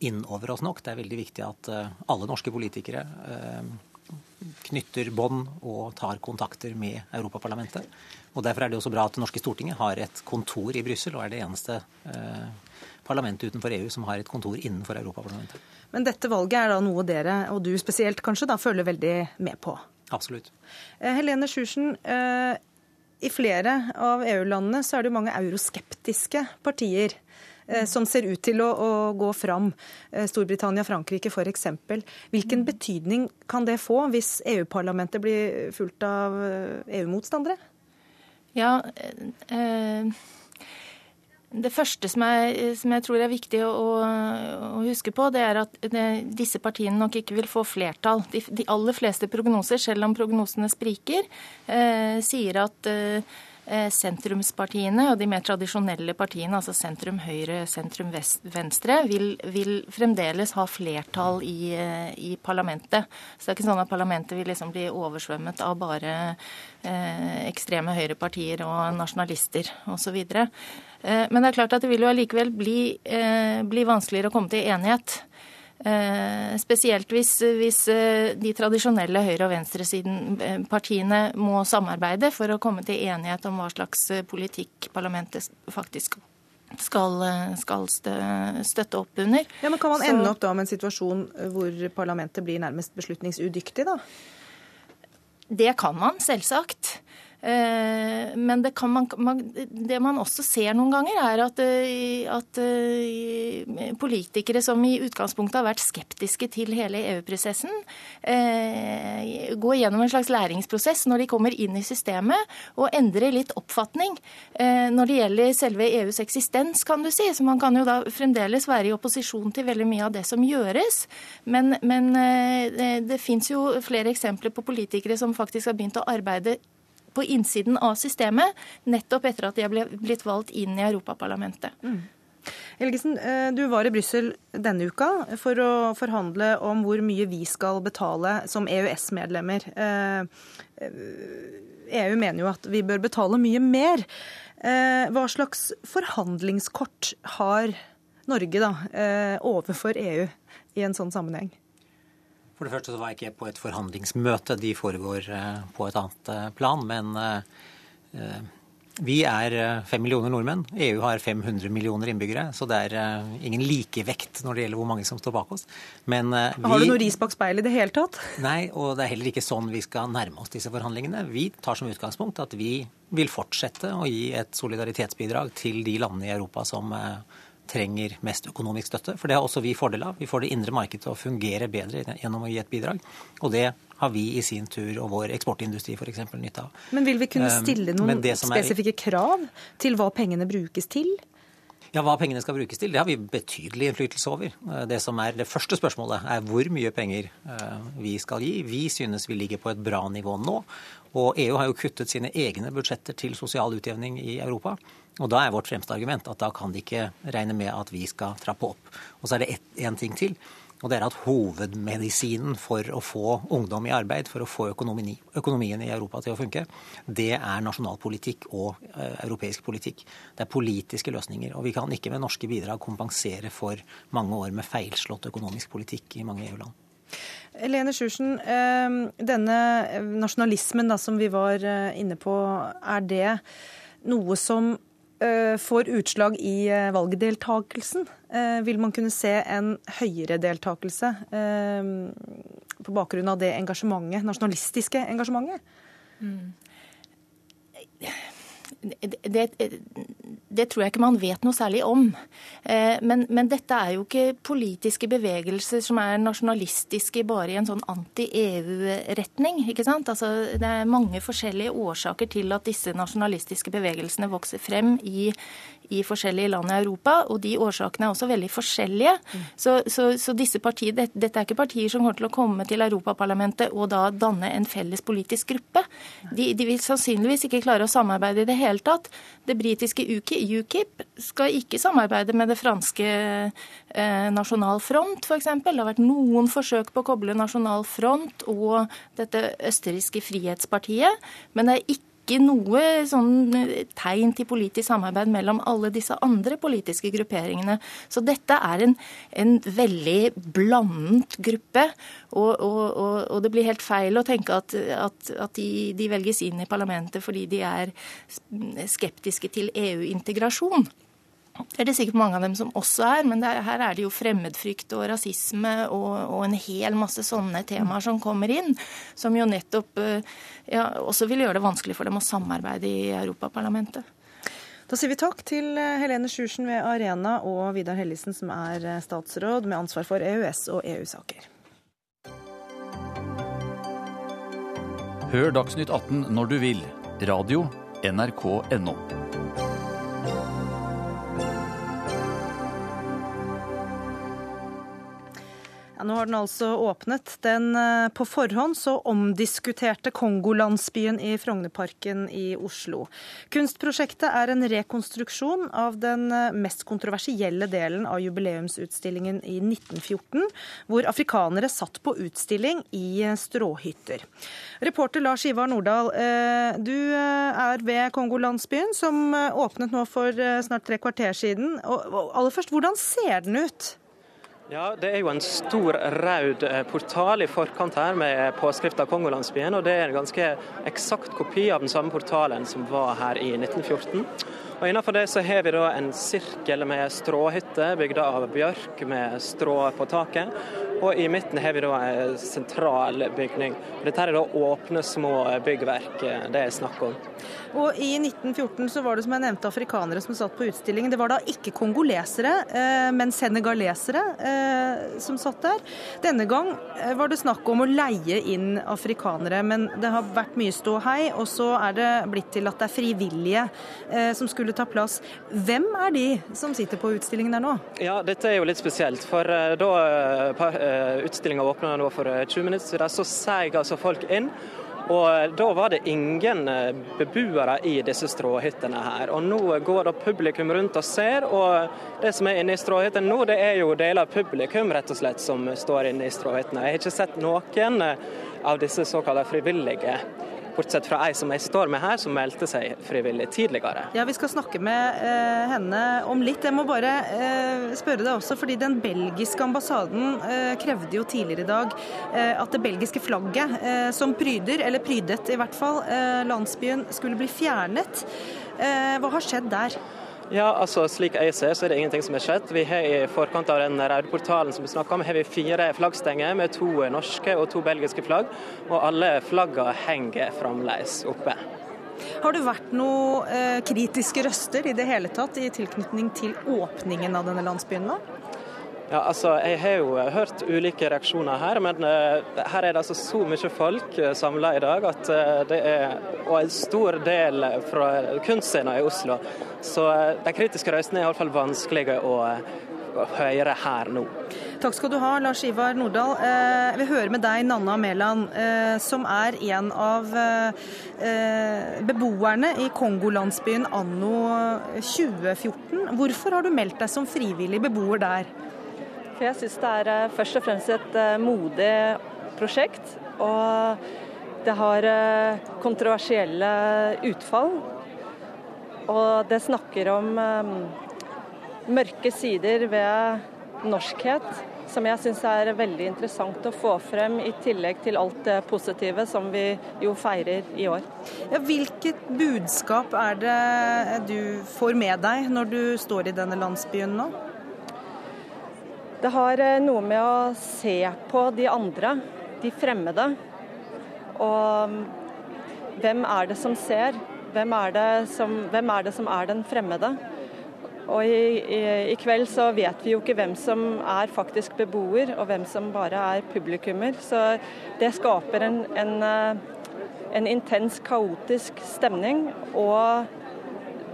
[0.03, 0.83] inn over oss nok.
[0.83, 3.72] Det er veldig viktig at eh, alle norske politikere eh,
[4.68, 7.87] knytter bånd og tar kontakter med Europaparlamentet.
[8.33, 11.16] Og Derfor er det også bra at det norske Stortinget har et kontor i Brussel,
[11.18, 11.78] og er det eneste
[12.09, 15.61] eh, parlamentet utenfor EU som har et kontor innenfor Europaparlamentet.
[15.93, 19.61] Men dette valget er da noe dere, og du spesielt kanskje, da følger veldig med
[19.61, 19.76] på?
[20.12, 20.49] Absolutt.
[21.01, 21.95] Helene Sjursen,
[23.22, 27.14] i flere av EU-landene så er det jo mange euroskeptiske partier.
[27.66, 29.70] Eh, som ser ut til å, å gå fram.
[30.11, 31.68] Eh, Storbritannia, Frankrike f.eks.
[32.35, 32.66] Hvilken mm.
[32.66, 36.35] betydning kan det få hvis EU-parlamentet blir fulgt av
[36.91, 37.71] EU-motstandere?
[38.57, 38.78] Ja,
[39.48, 40.09] eh,
[41.53, 45.62] det første som, er, som, jeg tror er viktig å, å, huske på, det er
[45.62, 46.05] at det,
[46.38, 48.24] disse partiene nok ikke vil få flertall.
[48.32, 51.28] De, de, aller fleste prognoser, selv om prognosene spriker,
[51.68, 53.22] eh, sier at Eh,
[53.62, 60.64] sentrumspartiene og de mer tradisjonelle partiene, altså sentrum høyre, sentrum venstre, vil, vil fremdeles ha
[60.66, 63.06] flertall i, eh, i, parlamentet.
[63.36, 66.14] Så det er ikke sånn at parlamentet vil liksom bli oversvømmet av bare
[66.82, 70.18] eh, ekstreme høyrepartier og nasjonalister osv.
[70.26, 74.34] Eh, men det er klart at det vil jo allikevel bli, eh, bli vanskeligere å
[74.34, 75.22] komme til enighet.
[75.85, 82.61] Eh, spesielt hvis, hvis, eh, de tradisjonelle høyre- og venstresiden-partiene eh, må samarbeide for å
[82.62, 86.20] komme til enighet om hva slags politikk parlamentet faktisk
[86.78, 87.18] skal,
[87.59, 89.43] skal støtte opp under.
[89.61, 93.85] Ja, men Kan man ende opp da med en situasjon hvor parlamentet blir nærmest beslutningsudyktig,
[93.89, 93.99] da?
[95.51, 96.95] Det kan man, selvsagt.
[97.43, 99.40] Eh, men det, man, man,
[99.70, 105.59] det, man, også ser noen ganger, er at, eh, at, eh, politikere som i utgangspunktet
[105.59, 107.70] har vært skeptiske til hele EU-prosessen,
[109.62, 114.14] går gjennom en slags læringsprosess når de kommer inn i systemet, og endrer litt oppfatning
[114.95, 117.26] når det gjelder selve EUs eksistens, kan du si.
[117.34, 120.45] Så man kan jo da fremdeles være i opposisjon til veldig mye av det som
[120.47, 121.03] gjøres.
[121.45, 122.12] Men, men
[123.09, 126.61] det, fins jo flere eksempler på politikere som faktisk har begynt å arbeide
[127.14, 131.78] på innsiden av systemet, nettopp etter at de har blitt valgt inn i Europaparlamentet.
[131.82, 132.02] Mm.
[132.78, 137.44] Helgesen, eh, du var i Brussel denne uka for å forhandle om hvor mye vi
[137.46, 139.68] skal betale som EØS-medlemmer.
[139.76, 140.26] EU
[141.92, 144.04] eh, e mener jo at vi bør betale mye mer.
[144.62, 147.74] Eh, hva slags forhandlingskort har
[148.30, 148.68] Norge da,
[149.42, 150.28] overfor EU
[150.78, 151.48] i en sånn sammenheng?
[152.62, 155.96] For det første så var jeg ikke på et forhandlingsmøte, de foregår eh, på et
[155.98, 156.84] annet eh, plan.
[156.86, 158.36] Men eh,
[159.02, 160.62] Vi er fem millioner nordmenn.
[160.70, 162.52] EU har 500 millioner innbyggere.
[162.54, 165.66] Så det er ingen likevekt når det gjelder hvor mange som står bak oss.
[166.06, 168.20] Men vi Har du noe ris bak speilet i det hele tatt?
[168.46, 171.24] Nei, og det er heller ikke sånn vi skal nærme oss disse forhandlingene.
[171.34, 172.76] Vi tar som utgangspunkt at vi
[173.10, 176.94] vil fortsette å gi et solidaritetsbidrag til de landene i Europa som
[177.72, 179.16] trenger mest økonomisk støtte.
[179.20, 180.20] For det har også vi fordel av.
[180.20, 183.00] Vi får det indre markedet til å fungere bedre gjennom å gi et bidrag.
[183.40, 183.66] Og det
[184.02, 186.24] har vi i sin tur og vår eksportindustri f.eks.
[186.34, 186.86] nytte av.
[186.96, 189.44] Men vil vi kunne ehm, stille noen spesifikke krav
[189.82, 191.12] til hva pengene brukes til?
[191.92, 194.48] Ja, Hva pengene skal brukes til, det har vi betydelig innflytelse over.
[194.48, 198.62] Eh, det som er det første spørsmålet, er hvor mye penger eh, vi skal gi.
[198.64, 200.62] Vi synes vi ligger på et bra nivå nå.
[201.20, 204.78] Og EU har jo kuttet sine egne budsjetter til sosial utjevning i Europa.
[205.22, 208.02] Og da er vårt fremste argument at da kan de ikke regne med at vi
[208.10, 208.92] skal trappe opp.
[209.20, 210.34] Og så er det én ting til.
[210.82, 215.14] Og det er at hovedmedisinen for å få ungdom i arbeid, for å få økonomi,
[215.38, 216.64] økonomien i Europa til å funke,
[217.06, 220.02] det er nasjonal politikk og uh, europeisk politikk.
[220.34, 221.54] Det er politiske løsninger.
[221.54, 223.78] Og vi kan ikke med norske bidrag kompensere for
[224.10, 226.74] mange år med feilslått økonomisk politikk i mange EU-land.
[227.68, 229.56] Lene Sjursen, ehm, denne
[230.16, 232.32] nasjonalismen da, som vi var eh, inne på,
[232.80, 233.34] er det
[234.08, 234.91] noe som Eh,
[235.60, 238.06] får utslag i eh, valgdeltakelsen?
[238.32, 241.12] Eh, vil man kunne se en høyere deltakelse
[242.82, 245.62] på bakgrunn av det engasjementet, nasjonalistiske engasjementet?
[246.22, 246.52] Mm
[248.83, 249.47] det,
[250.49, 252.09] det, tror jeg ikke man vet noe særlig om.
[252.64, 257.68] Eh, men, men, dette er jo ikke politiske bevegelser som er nasjonalistiske bare i en
[257.68, 259.62] sånn anti-EU-retning.
[259.70, 260.11] ikke sant?
[260.11, 265.30] Altså, det er mange forskjellige årsaker til at disse nasjonalistiske bevegelsene vokser frem i,
[265.93, 269.14] i forskjellige land i Europa, og de årsakene er også veldig forskjellige.
[269.57, 272.66] Så, så, så disse partier, dette, dette er ikke partier som kommer til å komme
[272.68, 275.84] til Europaparlamentet og da danne en felles politisk gruppe.
[276.30, 279.11] De, de vil sannsynligvis ikke klare å samarbeide i det hele tatt.
[279.49, 285.51] Det britiske UKIP skal ikke samarbeide med det franske eh, Nasjonal Front, f.eks.
[285.62, 291.68] Det har vært noen forsøk på å koble Nasjonal Front og dette østerrikske Frihetspartiet, men
[291.68, 293.53] det er ikke ikke noe sånn
[293.99, 297.78] tegn til politisk samarbeid mellom alle disse andre politiske grupperingene.
[298.09, 298.97] Så dette er en,
[299.45, 301.87] en veldig blandet gruppe.
[302.33, 306.11] Og, og, og, og, det blir helt feil å tenke at, at, at de, de
[306.12, 307.93] velges inn i parlamentet fordi de er
[308.89, 310.89] skeptiske til EU-integrasjon.
[311.72, 314.04] Det er det sikkert mange av dem som også er, men er, her er det
[314.04, 318.74] jo fremmedfrykt og rasisme og, og, en hel masse sånne temaer som kommer inn,
[319.14, 320.34] som jo nettopp eh,
[320.72, 324.18] ja, også vil gjøre det vanskelig for dem å samarbeide i Europaparlamentet.
[324.92, 328.84] Da sier vi takk til eh, Helene Sjursen ved Arena og Vidar Hellisen, som er
[328.84, 331.48] eh, statsråd med ansvar for EØS og EU-saker.
[335.32, 336.84] Hør Dagsnytt 18 når du vil.
[337.24, 337.64] Radio
[338.04, 339.21] NRK.no.
[346.05, 347.36] nå har den altså åpnet.
[347.44, 353.07] Den eh, på forhånd så omdiskuterte Kongolandsbyen i Frognerparken i Oslo.
[353.55, 360.48] Kunstprosjektet er en rekonstruksjon av den eh, mest kontroversielle delen av jubileumsutstillingen i 1914,
[360.90, 364.26] hvor afrikanere satt på utstilling i eh, stråhytter.
[364.82, 366.11] Reporter Lars Ivar Nordahl,
[366.82, 370.34] du er ved Kongolandsbyen, som åpnet nå for
[370.66, 371.76] snart tre kvarter siden.
[371.86, 373.92] Og aller først, hvordan ser den ut?
[374.72, 379.74] Ja, Det er jo en stor rød eh, portal i forkant her med påskrifta Kongolandsbyen.
[379.74, 380.46] og Det er en ganske
[380.88, 384.24] eksakt kopi av den samme portalen som var her i 1914.
[384.80, 389.36] Og Innenfor det så har vi da en sirkel med stråhytter bygd av bjørk med
[389.44, 390.56] strå på taket.
[391.03, 393.74] Og i midten har vi da en sentral bygning.
[394.05, 395.34] Dette er da åpne, små
[395.66, 397.16] byggverk eh, det er snakk om.
[397.72, 401.11] Og I 1914 så var det som jeg nevnte afrikanere som satt på utstillingen.
[401.12, 405.80] Det var da ikke kongolesere, eh, men senegalesere eh, som satt der.
[406.24, 410.59] Denne gang eh, var det snakk om å leie inn afrikanere, men det har vært
[410.61, 411.30] mye ståhei.
[411.32, 413.64] Og så er det blitt til at det er frivillige
[414.36, 415.20] som skulle ta plass.
[415.48, 416.26] Hvem er de
[416.59, 417.74] som sitter på utstillingen der nå?
[418.03, 419.24] Ja, Dette er jo litt spesielt.
[419.28, 419.48] For
[419.78, 419.90] da
[421.24, 424.51] utstillinga åpna for 20 minutter siden, så seig altså folk inn.
[425.09, 429.32] Og Da var det ingen eh, beboere i disse stråhyttene her.
[429.34, 433.26] Og Nå går da publikum rundt og ser, og det som er inne i stråhyttene
[433.26, 436.86] nå, det er jo deler av publikum rett og slett som står inne i stråhyttene.
[436.86, 438.03] Jeg har ikke sett noen
[438.62, 440.18] av disse såkalte frivillige
[440.76, 444.06] bortsett fra ei som jeg står med her, som meldte seg frivillig tidligere.
[444.16, 446.64] Ja, Vi skal snakke med eh, henne om litt.
[446.64, 451.66] Jeg må bare eh, spørre deg også, fordi den belgiske ambassaden eh, krevde jo tidligere
[451.66, 451.96] i dag
[452.32, 457.06] eh, at det belgiske flagget, eh, som pryder, eller prydet i hvert fall, eh, landsbyen,
[457.12, 458.26] skulle bli fjernet.
[458.82, 459.94] Hva har skjedd der?
[460.51, 462.72] Ja, altså Slik jeg ser, så er det ingenting som har skjedd.
[462.74, 465.93] Vi har I forkant av den røde portalen som vi snakker om, har vi fire
[465.97, 468.51] flaggstenger med to norske og to belgiske flagg.
[468.90, 471.57] Og alle flaggene henger fremdeles oppe.
[472.43, 477.38] Har det vært noen eh, kritiske røster i det hele tatt i tilknytning til åpningen
[477.38, 478.11] av denne landsbyen?
[478.12, 478.41] da?
[479.12, 483.12] Ja, altså, Jeg har jo hørt ulike reaksjoner her, men uh, her er det altså
[483.18, 486.14] så mye folk uh, samla i dag at uh, det er
[486.46, 488.06] og en stor del fra
[488.46, 489.36] kunstscenen i Oslo.
[489.84, 490.06] Så
[490.46, 492.38] de kritiske røystene er iallfall vanskelige å
[493.36, 494.24] høre her nå.
[494.80, 496.32] Takk skal du ha, Lars Ivar Nordahl.
[496.40, 498.48] Jeg vil høre med deg, Nanna Mæland,
[499.04, 500.32] som er en av
[502.08, 504.34] beboerne i Kongolandsbyen anno
[504.96, 506.16] 2014.
[506.16, 508.52] Hvorfor har du meldt deg som frivillig beboer der?
[509.37, 511.93] For jeg syns det er eh, først og fremst et eh, modig
[512.59, 513.14] prosjekt.
[513.43, 514.03] Og
[514.66, 516.72] det har eh, kontroversielle
[517.33, 517.78] utfall.
[519.12, 520.28] Og det snakker om
[521.91, 524.47] mørke sider ved norskhet
[524.93, 529.24] som jeg syns er veldig interessant å få frem, i tillegg til alt det positive
[529.28, 529.72] som vi
[530.05, 531.05] jo feirer i år.
[531.53, 537.16] Ja, hvilket budskap er det du får med deg når du står i denne landsbyen
[537.18, 537.30] nå?
[539.22, 540.96] Det har eh, noe med å se
[541.30, 542.16] på de andre,
[542.58, 543.28] de fremmede.
[544.42, 544.96] Og mm,
[546.02, 547.14] hvem er det som ser?
[547.54, 550.10] Hvem er det som, er, det som er den fremmede?
[551.06, 551.78] Og i, i,
[552.10, 555.92] i, kveld så vet vi jo ikke hvem som er faktisk beboer, og hvem som
[555.94, 557.14] bare er publikummer.
[557.22, 557.60] Så
[558.02, 560.02] det skaper en, en, eh,
[560.34, 562.48] en intens, kaotisk stemning.
[562.74, 563.30] Og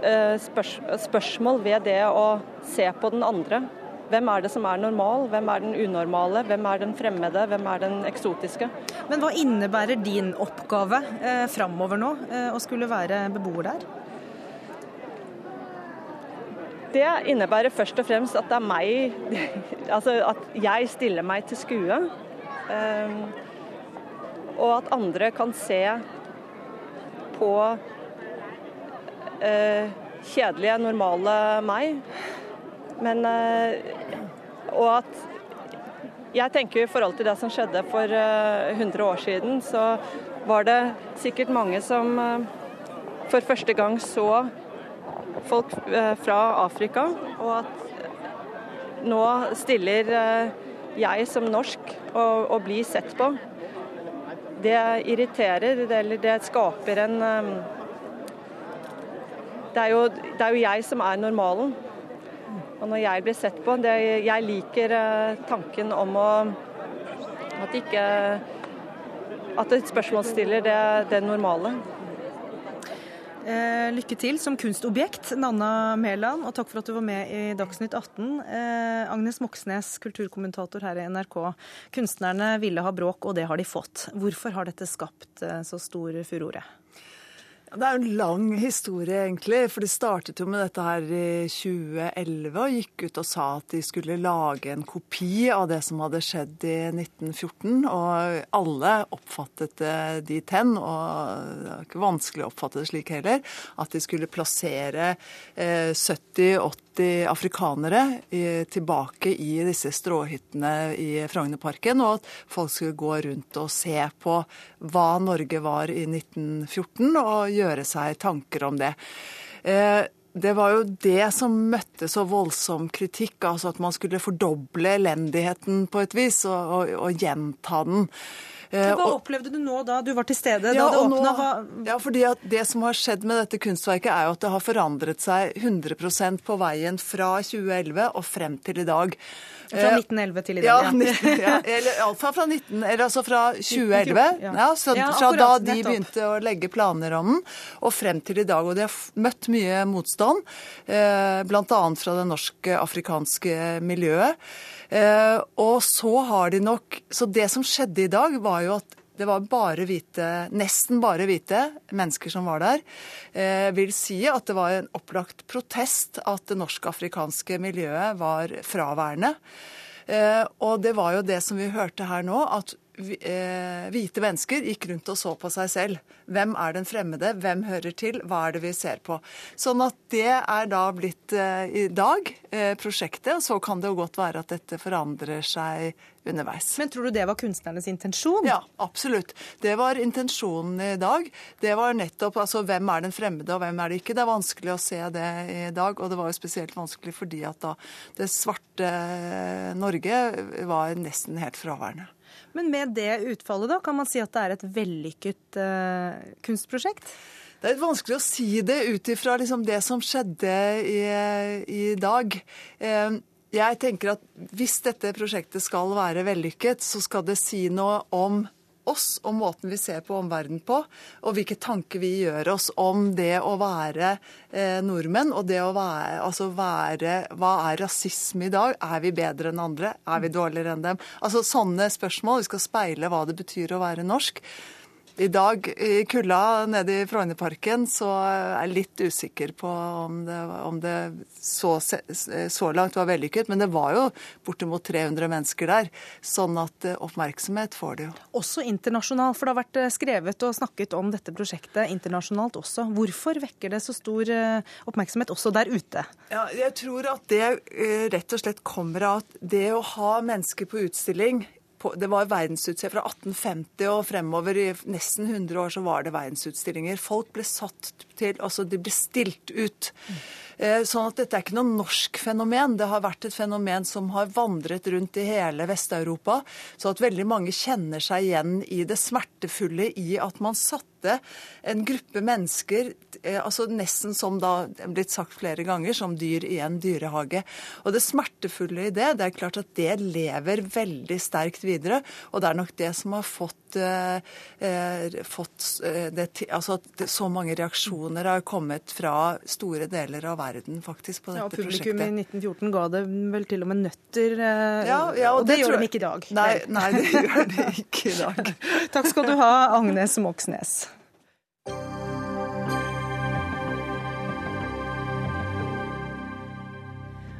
[0.05, 0.77] eh, spørs,
[1.09, 2.43] spørsmål ved det å
[2.77, 3.65] se på den andre.
[4.09, 7.67] Hvem er det som er normal, hvem er den unormale, hvem er den fremmede, hvem
[7.69, 8.69] er den eksotiske.
[9.09, 13.85] Men hva innebærer din oppgave eh, framover nå, eh, å skulle være beboer der?
[16.89, 19.13] Det innebærer først og fremst at det er meg
[19.99, 21.99] Altså at jeg stiller meg til skue.
[22.73, 23.13] Eh,
[24.57, 25.83] og at andre kan se
[27.37, 27.53] på
[29.45, 29.93] eh,
[30.33, 32.01] kjedelige, normale meg
[33.03, 33.79] men eh,
[34.75, 35.27] Og at
[36.35, 39.97] jeg tenker i forhold til det som skjedde for 100 eh, år siden, så
[40.45, 40.79] var det
[41.17, 42.45] sikkert mange som eh,
[43.29, 44.45] for første gang så
[45.49, 45.71] folk
[46.19, 47.05] fra Afrika,
[47.39, 49.21] og at nå
[49.55, 50.09] stiller
[50.99, 53.29] jeg som norsk og, og blir sett på.
[54.59, 57.15] Det irriterer, eller det skaper en
[59.69, 61.71] det er, jo, det er jo jeg som er normalen.
[62.79, 66.29] Og når jeg blir sett på det, Jeg liker eh, tanken om å
[67.63, 68.03] At ikke
[69.59, 71.73] At et spørsmålsstiller det, det normale.
[73.49, 77.41] Eh, lykke til som kunstobjekt, Nanna Mæland, og takk for at du var med i
[77.57, 78.27] Dagsnytt 18.
[78.45, 81.39] Eh, Agnes Moxnes, kulturkommentator her i NRK.
[81.95, 84.09] Kunstnerne ville ha bråk, og det har de fått.
[84.13, 86.61] Hvorfor har dette skapt eh, så stor furore?
[87.69, 89.59] Det er en lang historie, egentlig.
[89.69, 93.75] For de startet jo med dette her i 2011 og gikk ut og sa at
[93.75, 97.85] de skulle lage en kopi av det som hadde skjedd i 1914.
[97.85, 99.99] Og alle oppfattet det
[100.31, 103.45] dit hen, og det er ikke vanskelig å oppfatte det slik heller,
[103.77, 105.13] at de skulle plassere
[105.55, 108.21] 70-80 eh, afrikanere
[108.69, 114.37] tilbake i disse stråhyttene i Frognerparken, og at folk skulle gå rundt og se på
[114.91, 117.09] hva Norge var i 1914.
[117.19, 118.93] og gjøre seg tanker om det.
[119.63, 124.93] Eh, det var jo det som møtte så voldsom kritikk, altså at man skulle fordoble
[124.99, 128.07] elendigheten på et vis, og, og, og gjenta den.
[128.69, 130.75] Eh, hva opplevde du nå da du var til stede?
[130.77, 131.49] Ja, det nå, Hva...
[131.87, 135.25] Ja, fordi Det som har skjedd med dette kunstverket, er jo at det har forandret
[135.25, 139.17] seg 100% på veien fra 2011 og frem til i dag.
[139.69, 140.93] Fra 1911 til i dag, ja.
[140.93, 141.57] 19, ja.
[141.61, 144.25] Eller iallfall fra 19, eller altså fra 2011.
[144.45, 147.43] Ja, så, fra da de begynte å legge planer om den,
[147.81, 148.65] og frem til i dag.
[148.65, 150.45] Og de har møtt mye motstand,
[150.85, 151.85] eh, bl.a.
[151.97, 153.55] fra det norsk-afrikanske
[153.85, 154.37] miljøet.
[154.89, 158.95] Eh, og så har de nok Så det som skjedde i dag, var jo at
[159.19, 162.83] det var bare hvite, nesten bare hvite mennesker som var der.
[163.35, 169.33] Eh, vil si at det var en opplagt protest at det norsk-afrikanske miljøet var fraværende.
[170.07, 174.89] Eh, og det var jo det som vi hørte her nå, at hvite mennesker gikk
[174.91, 176.15] rundt og så på seg selv.
[176.29, 177.31] Hvem er den fremmede?
[177.41, 178.19] Hvem hører til?
[178.27, 179.17] Hva er det vi ser på?
[179.57, 182.29] Sånn at det er da blitt i dag
[182.81, 183.39] prosjektet.
[183.39, 185.95] Og så kan det jo godt være at dette forandrer seg
[186.29, 186.67] underveis.
[186.77, 188.45] Men tror du det var kunstnernes intensjon?
[188.45, 189.31] Ja, absolutt.
[189.63, 191.25] Det var intensjonen i dag.
[191.63, 194.13] Det var nettopp altså hvem er den fremmede og hvem er det ikke.
[194.13, 197.41] Det er vanskelig å se det i dag, og det var jo spesielt vanskelig fordi
[197.49, 197.73] at da
[198.19, 198.93] det svarte
[199.79, 200.21] Norge
[200.69, 202.11] var nesten helt fraværende.
[202.59, 207.07] Men med det utfallet, da, kan man si at det er et vellykket uh, kunstprosjekt?
[207.59, 210.51] Det er vanskelig å si det ut ifra liksom det som skjedde
[210.83, 210.99] i,
[211.67, 212.37] i dag.
[212.79, 213.17] Eh,
[213.51, 214.23] jeg tenker at
[214.55, 218.45] hvis dette prosjektet skal være vellykket, så skal det si noe om
[218.89, 220.81] oss og måten vi ser på omverdenen på,
[221.23, 225.33] og hvilke tanker vi gjør oss om det å være eh, nordmenn.
[225.35, 228.75] Og det å være, altså være Hva er rasisme i dag?
[228.81, 229.93] Er vi bedre enn andre?
[230.09, 230.99] Er vi dårligere enn dem?
[231.21, 232.43] Altså Sånne spørsmål.
[232.43, 234.43] Vi skal speile hva det betyr å være norsk.
[235.19, 240.37] I dag i kulda nede i Frognerparken så er jeg litt usikker på om det,
[240.63, 240.93] om det
[241.35, 243.49] så, så, langt var vellykket.
[243.51, 244.05] Men det var jo
[244.47, 245.89] bortimot 300 mennesker der.
[246.23, 248.15] Sånn at eh, oppmerksomhet får det jo.
[248.39, 252.87] Også internasjonalt, for det har vært eh, skrevet og snakket om dette prosjektet internasjonalt også.
[252.95, 256.07] Hvorfor vekker det så stor eh, oppmerksomhet også der ute?
[256.31, 257.57] Ja, jeg tror at det
[258.15, 261.43] rett og slett kommer av at det å ha mennesker på utstilling
[261.79, 264.59] på, det var verdensutstillinger fra 1850 og fremover.
[264.59, 266.99] I nesten 100 år så var det verdensutstillinger.
[267.01, 269.91] Folk ble satt til Altså, de ble stilt ut.
[270.59, 272.75] Eh, sånn at dette er ikke noe norsk fenomen.
[272.79, 276.41] Det har vært et fenomen som har vandret rundt i hele Vest-Europa.
[276.75, 281.85] Så at veldig mange kjenner seg igjen i det smertefulle i at man satte en
[281.85, 286.79] gruppe mennesker eh, altså nesten som da blitt sagt flere ganger, som dyr i en
[286.81, 287.43] dyrehage.
[287.85, 292.01] Og det smertefulle i det, det er klart at det lever veldig sterkt videre.
[292.33, 294.19] Og det er nok det som har fått, eh,
[294.59, 295.81] eh fått
[296.15, 301.43] det, altså så mange reaksjoner har kommet fra store deler av verden faktisk på dette
[301.43, 302.07] ja, publikum prosjektet.
[302.07, 305.63] i 1914 ga det vel til og med nøtter, ja, ja, og, og det, det
[305.63, 306.29] gjør de ikke i dag.
[306.39, 308.53] Nei, nei, det gjør de ikke i dag.
[308.95, 310.88] Takk skal du ha, Agnes Moxnes.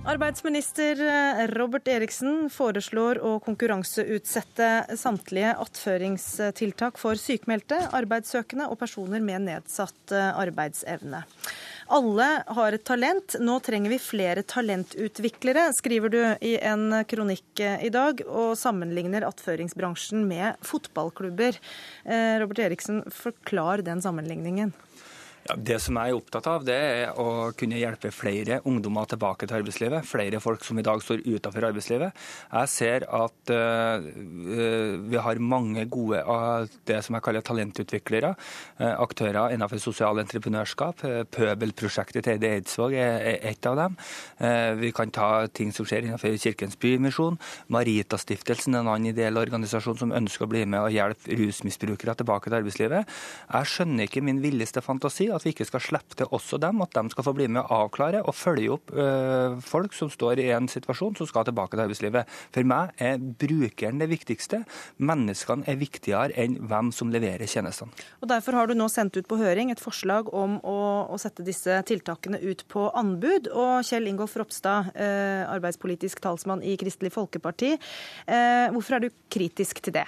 [0.10, 9.46] Arbeidsminister eh, Robert Eriksen foreslår å konkurranseutsette samtlige attføringstiltak for sykmeldte, arbeidssøkende og personer med
[9.46, 11.22] nedsatt eh, arbeidsevne.
[11.94, 13.38] Alle har et talent.
[13.38, 19.30] Nå trenger vi flere talentutviklere, skriver du i en kronikk eh, i dag, og sammenligner
[19.30, 21.62] attføringsbransjen med fotballklubber.
[22.42, 24.74] Robert Eriksen, forklar den sammenligningen.
[25.58, 29.58] Det som jeg er opptatt av, det er å kunne hjelpe flere ungdommer tilbake til
[29.58, 30.06] arbeidslivet.
[30.06, 32.20] Flere folk som i dag står utenfor arbeidslivet.
[32.52, 33.98] Jeg ser at uh,
[35.10, 38.36] vi har mange gode av det som jeg kaller talentutviklere.
[38.78, 41.02] Uh, aktører innenfor sosial entreprenørskap.
[41.34, 43.98] Pøbelprosjektet til Eide Eidsvåg er et av dem.
[44.80, 47.40] vi kan ta ting som skjer innenfor Kirkens Bymisjon.
[47.74, 52.60] Maritastiftelsen, en annen ideell organisasjon som ønsker å bli med og hjelpe rusmisbrukere tilbake til
[52.60, 53.20] arbeidslivet.
[53.50, 56.94] Jeg skjønner ikke min villeste fantasi at vi ikke skal slippe til også dem, at
[56.96, 60.50] de skal få bli med å avklare og følge opp øh, folk som står i
[60.56, 62.30] en situasjon som skal tilbake til arbeidslivet.
[62.56, 64.62] For meg er brukeren det viktigste.
[65.02, 67.96] Menneskene er viktigere enn hvem som leverer tjenestene.
[68.22, 70.80] Og Derfor har du nå sendt ut på høring et forslag om å,
[71.10, 73.52] å sette disse tiltakene ut på anbud.
[73.56, 79.82] Og Kjell Ingolf Ropstad, øh, arbeidspolitisk talsmann i Kristelig Folkeparti, øh, hvorfor er du kritisk
[79.86, 80.08] til det?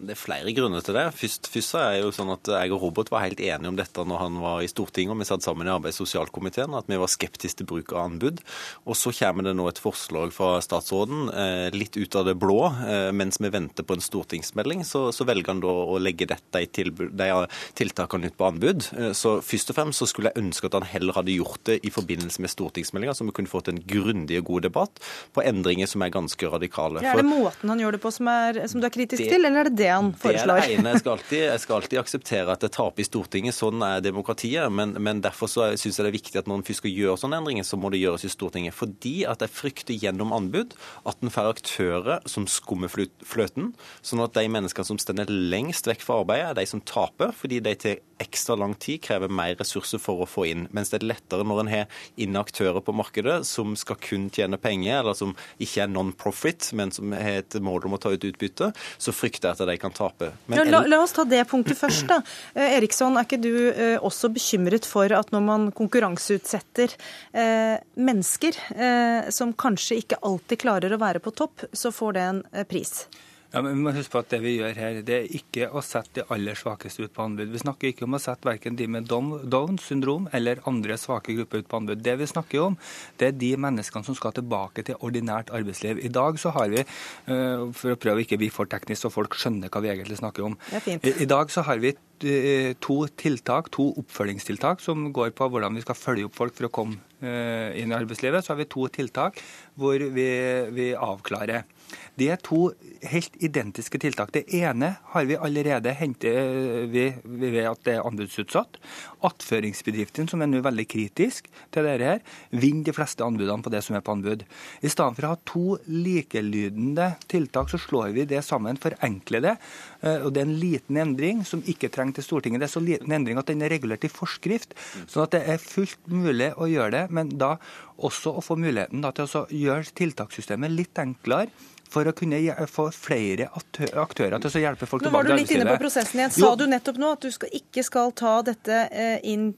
[0.00, 1.06] Det er flere grunner til det.
[1.14, 4.22] Først, først er jo sånn at Jeg og Robert var helt enige om dette når
[4.24, 7.10] han var i Stortinget og vi satt sammen i arbeids- og sosialkomiteen, at vi var
[7.10, 8.40] skeptiske til bruk av anbud.
[8.86, 12.60] Og Så kommer det nå et forslag fra statsråden, eh, litt ut av det blå.
[12.86, 16.62] Eh, mens vi venter på en stortingsmelding, så, så velger han da å legge dette
[16.62, 17.28] i tilbud, de
[17.78, 18.88] tiltakene ut på anbud.
[18.96, 21.80] Eh, så først og fremst så skulle jeg ønske at han heller hadde gjort det
[21.84, 25.02] i forbindelse med stortingsmeldinga, så vi kunne fått en grundig og god debatt
[25.34, 27.02] på endringer som er ganske radikale.
[27.04, 29.30] Ja, er det måten han gjør det på som, er, som du er kritisk det,
[29.34, 30.60] til, eller er det det han foreslår.
[30.60, 30.94] Det er det ene.
[30.94, 33.56] Jeg skal alltid, jeg skal alltid akseptere at det taper i Stortinget.
[33.56, 34.70] Sånn er demokratiet.
[34.74, 37.40] Men, men derfor syns jeg det er viktig at når en først skal gjøre sånne
[37.42, 38.76] endringer, så må det gjøres i Stortinget.
[38.76, 40.76] Fordi at jeg frykter gjennom anbud
[41.08, 43.72] at en får aktører som skummer fløten,
[44.06, 47.60] sånn at de menneskene som stender lengst vekk fra arbeidet, er de som taper, fordi
[47.64, 50.66] de til ekstra lang tid krever mer ressurser for å få inn.
[50.76, 54.60] Mens det er lettere når en har inne aktører på markedet som skal kun tjene
[54.60, 55.32] penger, eller som
[55.62, 58.70] ikke er non-profit, men som har et mål om å ta ut utbytte,
[59.00, 60.30] så frykter jeg at de kan tape.
[60.52, 62.06] Ja, la, la, oss ta det punktet først.
[62.10, 62.20] da.
[62.54, 66.94] Eh, Eriksson, er ikke du eh, også bekymret for at når man konkurranseutsetter
[67.32, 72.24] eh, mennesker eh, som kanskje ikke alltid klarer å være på topp, så får det
[72.26, 73.04] en eh, pris?
[73.50, 75.82] Ja, men vi må huske på at Det vi gjør her, det er ikke å
[75.82, 77.50] sette de aller svakeste ut på anbud.
[77.50, 81.64] Vi snakker ikke om å sette verken de med Downs syndrom eller andre svake grupper
[81.64, 82.02] ut på anbud.
[82.04, 82.76] Det vi snakker om,
[83.18, 85.98] det er de menneskene som skal tilbake til ordinært arbeidsliv.
[86.06, 89.34] I dag så har vi, eh, for å prøve ikke bli for teknisk så folk
[89.34, 90.56] skjønner hva vi egentlig snakker om,
[91.02, 91.90] I, I dag så har vi
[92.22, 96.68] eh, to tiltak, to oppfølgingstiltak som går på hvordan vi skal følge opp folk for
[96.68, 98.44] å komme eh, inn i arbeidslivet.
[98.44, 99.42] Så har vi to tiltak
[99.74, 100.30] hvor vi,
[100.70, 101.66] vi avklarer.
[102.18, 102.70] Det er to
[103.10, 104.32] helt identiske tiltak.
[104.34, 108.78] Det ene har vi allerede hentet ved, vi at det er anbudsutsatt.
[109.26, 112.20] Attføringsbedriften, som er nå veldig kritisk til dette, her,
[112.52, 114.44] vinner de fleste anbudene på det som er på anbud.
[114.82, 119.56] I stedet for å ha to likelydende tiltak, så slår vi det sammen, forenkler det.
[120.02, 122.62] Eh, og Det er en liten endring som ikke trenger til Stortinget.
[122.62, 124.76] Det er så liten endring at den er regulert i forskrift.
[125.06, 127.56] sånn at det er fullt mulig å gjøre det, men da
[128.00, 131.50] også å få muligheten da, til å gjøre tiltakssystemet litt enklere
[131.90, 135.10] for å kunne få flere aktører til å hjelpe folk tilbake til arbeidslivet.
[135.10, 136.34] Nå var du litt inne på prosessen igjen.
[136.36, 136.52] Sa jo.
[136.60, 139.50] du nettopp nå at du skal, ikke skal ta dette eh, inn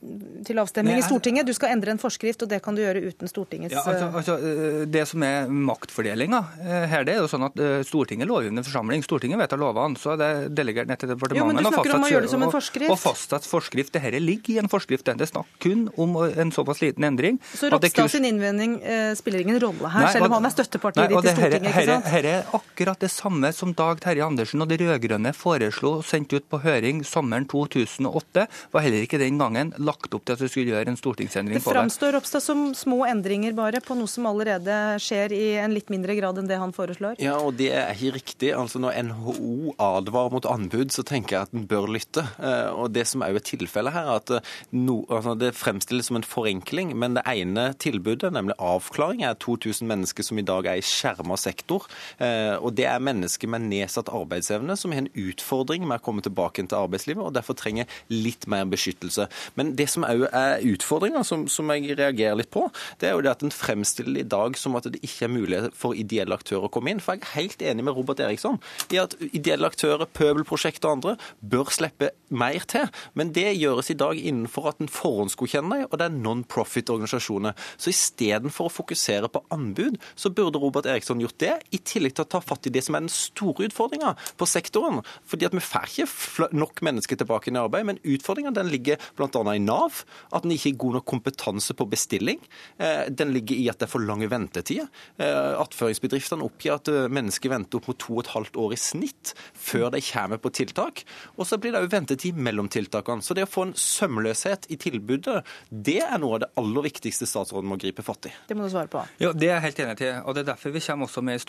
[0.46, 1.48] til avstemning Nei, i Stortinget?
[1.48, 4.38] Du skal endre en forskrift, og det kan du gjøre uten Stortingets ja, altså, altså,
[4.40, 9.04] eh, Det som er maktfordelinga eh, her, det er jo sånn at Stortinget lovgivende forsamling.
[9.06, 12.12] Stortinget vedtar lovene, så er det delegert ned til departementet.
[12.12, 12.90] Jo, det som en forskrift.
[12.92, 13.94] Og fastsatt forskrift.
[13.94, 15.06] Dette ligger i en forskrift.
[15.08, 17.38] Det er snakk kun om en såpass liten endring.
[17.54, 21.12] Så Ropstad sin innvending eh, spiller ingen rolle her, Nei, selv om han er støttepartiet
[21.12, 21.68] ditt i Stortinget?
[21.70, 22.08] ikke sant?
[22.12, 26.04] Her, her er akkurat det samme som Dag Terje Andersen og de rød-grønne foreslo og
[26.06, 28.44] sendte ut på høring sommeren 2008.
[28.72, 31.64] Var heller ikke den gangen lagt opp til at vi skulle gjøre en stortingsendring det
[31.64, 31.74] på det.
[31.74, 35.90] Det framstår Ropstad som små endringer bare, på noe som allerede skjer i en litt
[35.92, 37.18] mindre grad enn det han foreslår?
[37.22, 38.52] Ja, og det er ikke riktig.
[38.56, 42.24] Altså Når NHO advarer mot anbud, så tenker jeg at en bør lytte.
[42.38, 46.10] Eh, og det som er jo tilfellet her, er at eh, no, altså det fremstilles
[46.10, 50.70] som en forenkling, men det ene tilbudet, nemlig avklaring, er 2000 mennesker som i dag
[50.70, 51.88] er i skjerma sektor.
[52.18, 56.24] Eh, og Det er mennesker med nedsatt arbeidsevne som har en utfordring med å komme
[56.24, 59.28] tilbake til arbeidslivet, og derfor trenger litt mer beskyttelse.
[59.58, 62.66] Men det som òg er utfordringa, som, som, jeg reagerer litt på,
[63.00, 65.76] det er jo det at en fremstiller i dag som at det ikke er mulighet
[65.78, 67.02] for ideelle aktører å komme inn.
[67.02, 68.60] For jeg er helt enig med Robert Eriksson
[68.92, 72.88] i at ideelle aktører, Pøbelprosjektet og andre bør slippe mer til.
[73.18, 77.56] Men det gjøres i dag innenfor at en forhåndsgodkjenner og det er non-profit-organisasjoner.
[77.76, 82.24] Så istedenfor å fokusere på anbud, så burde Robert Eriksson gjort det, i tillegg til
[82.24, 85.02] å ta fatt i det som er den store utfordringa på sektoren.
[85.28, 89.42] Fordi at vi får ikke nok mennesker tilbake i arbeid, men utfordringa ligger bl.a.
[89.54, 90.02] i Nav.
[90.32, 92.40] At en ikke har god nok kompetanse på bestilling.
[92.78, 94.88] Eh, den ligger i at det er for lange ventetider.
[95.18, 98.80] Eh, attføringsbedriftene oppgir at eh, mennesker venter opp mot to og et halvt år i
[98.80, 101.04] snitt før de kommer på tiltak.
[101.36, 103.24] Og så blir det òg ventetid mellom tiltakene.
[103.24, 107.28] Så det å få en sømløshet i tilbudet, det er noe av det aller viktigste
[107.28, 108.34] statsråden må gripe fatt i.
[108.48, 109.04] Det må du svare på.
[109.22, 110.12] Ja, Det er jeg helt enig til.
[110.24, 111.40] og Det er derfor vi kommer også med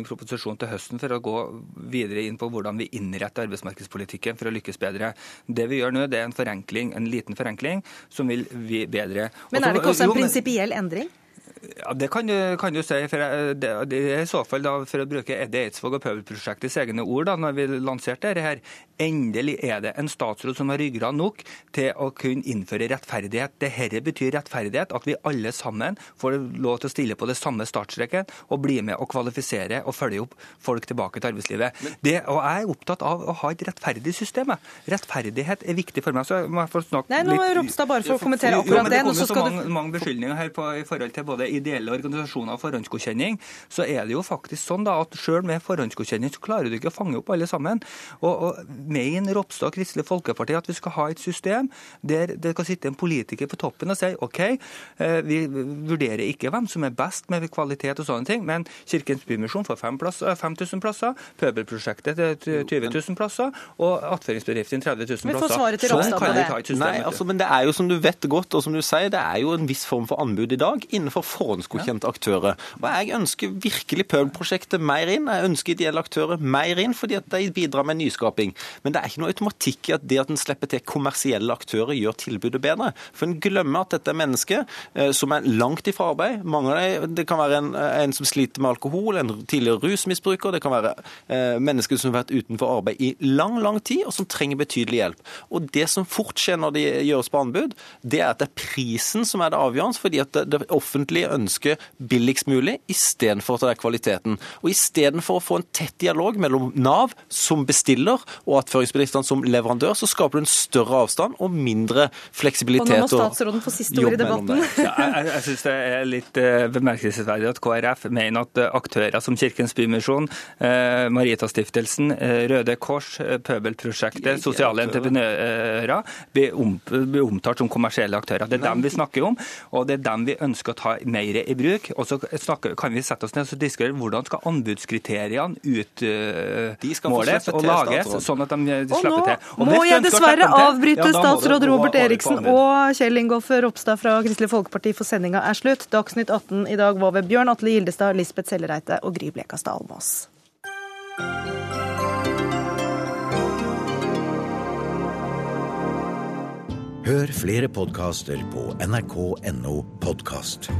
[0.00, 1.36] en proposisjon til høsten for å gå
[1.92, 5.12] videre inn på hvordan vi innretter arbeidsmarkedspolitikken for å lykkes bedre.
[5.46, 9.30] Det vi gjør nå, det er en forenkling, en liten forenkling som vil vi bedre.
[9.54, 11.10] Men er det ikke også en prinsipiell endring?
[11.60, 12.96] Ja, Det kan du, kan du si.
[13.08, 13.20] for
[13.54, 17.04] det, det er i så fall da, For å bruke Eddie Eidsvåg og Pøbelprosjektets egne
[17.04, 18.62] ord da når vi lanserte dette, her,
[19.00, 21.42] endelig er det en statsråd som har ryggrad nok
[21.76, 23.56] til å kunne innføre rettferdighet.
[23.60, 27.66] Dette betyr rettferdighet, at vi alle sammen får lov til å stille på det samme
[27.68, 31.84] startstreken og bli med og kvalifisere og følge opp folk tilbake til arbeidslivet.
[32.00, 34.54] Det, og Jeg er opptatt av å ha et rettferdig system.
[34.88, 36.26] Rettferdighet er viktig for meg.
[36.28, 38.96] så må jeg få snakke Nei, nå er Ropstad bare for å kommentere akkurat det.
[38.96, 43.38] Det kommer så mange, mange beskyldninger her på, i forhold til både ideelle organisasjoner forhåndsgodkjenning,
[43.68, 46.90] så er det jo faktisk sånn da at selv med forhåndsgodkjenning så klarer du ikke
[46.92, 47.82] å fange opp alle sammen.
[48.20, 51.70] Og, og Mener Ropstad og Kristelig Folkeparti at vi skal ha et system
[52.06, 56.52] der det kan sitte en politiker på toppen og si OK, eh, vi vurderer ikke
[56.52, 61.16] hvem som er best med kvalitet og sånne ting, men Kirkens Bymisjon får 5000 plasser,
[61.40, 65.28] Pøbelprosjektet 20 000 plasser og attføringsbedriften 30 000 plasser.
[65.30, 66.78] Vi får vi Ropstad på det.
[66.80, 69.20] Nei, altså, men det er jo som du vet godt, og som du sier, det
[69.20, 72.58] er jo en viss form for anbud i dag innenfor forhåndsgodkjente aktører.
[72.80, 75.28] Og Jeg ønsker virkelig Pøbelprosjektet mer inn.
[75.30, 78.54] Jeg ønsker ideelle aktører mer inn, fordi at de bidrar med nyskaping.
[78.84, 81.94] Men det er ikke noe automatikk i at det at en slipper til kommersielle aktører,
[81.96, 82.92] gjør tilbudet bedre.
[83.16, 84.64] For en glemmer at dette er mennesker
[84.94, 86.44] eh, som er langt ifra arbeid.
[86.44, 90.54] Mange av dem, Det kan være en, en, som sliter med alkohol, en tidligere rusmisbruker.
[90.54, 90.94] Det kan være
[91.28, 95.02] eh, mennesker som har vært utenfor arbeid i lang, lang tid, og som trenger betydelig
[95.02, 95.24] hjelp.
[95.50, 98.58] Og Det som fort skjer når de gjøres på anbud, det er at det er
[98.58, 100.00] prisen som er det avgjørende.
[100.00, 104.38] fordi at det, det offentlige ønsker billigst mulig istedenfor at det er kvaliteten.
[104.62, 109.96] Og istedenfor å få en tett dialog mellom Nav som bestiller og attføringsbedriftene som leverandør,
[109.98, 112.94] så skaper du en større avstand og mindre fleksibilitet.
[112.94, 114.64] Og nå må statsråden få siste ord i debatten.
[114.80, 119.22] Ja, jeg jeg syns det er litt eh, bemerkelsesverdig at KrF mener at eh, aktører
[119.24, 120.28] som Kirkens Bymisjon,
[120.58, 123.12] eh, Maritastiftelsen, eh, Røde Kors,
[123.46, 126.04] Pøbelprosjektet, sosiale entreprenører
[126.34, 128.48] blir, om, blir omtalt som kommersielle aktører.
[128.50, 129.38] Det er dem vi snakker om,
[129.76, 131.90] og det er dem vi ønsker å ta mer i bruk.
[131.96, 137.66] Og så snakker, kan vi sette oss ned og diskutere hvordan skal anbudskriteriene utmåles og
[137.66, 139.48] lages, sånn at de slipper til.
[139.58, 144.50] Og nå må jeg dessverre avbryte statsråd Robert Eriksen og Kjell Ingolf Ropstad fra Kristelig
[144.52, 145.88] Folkeparti for sendinga er slutt.
[145.92, 150.28] Dagsnytt 18 i dag var ved Bjørn Atle Gildestad, Lisbeth Sellereite og Gry Blekastad Almås.
[157.10, 160.70] Hør flere podkaster på nrk.no podkast.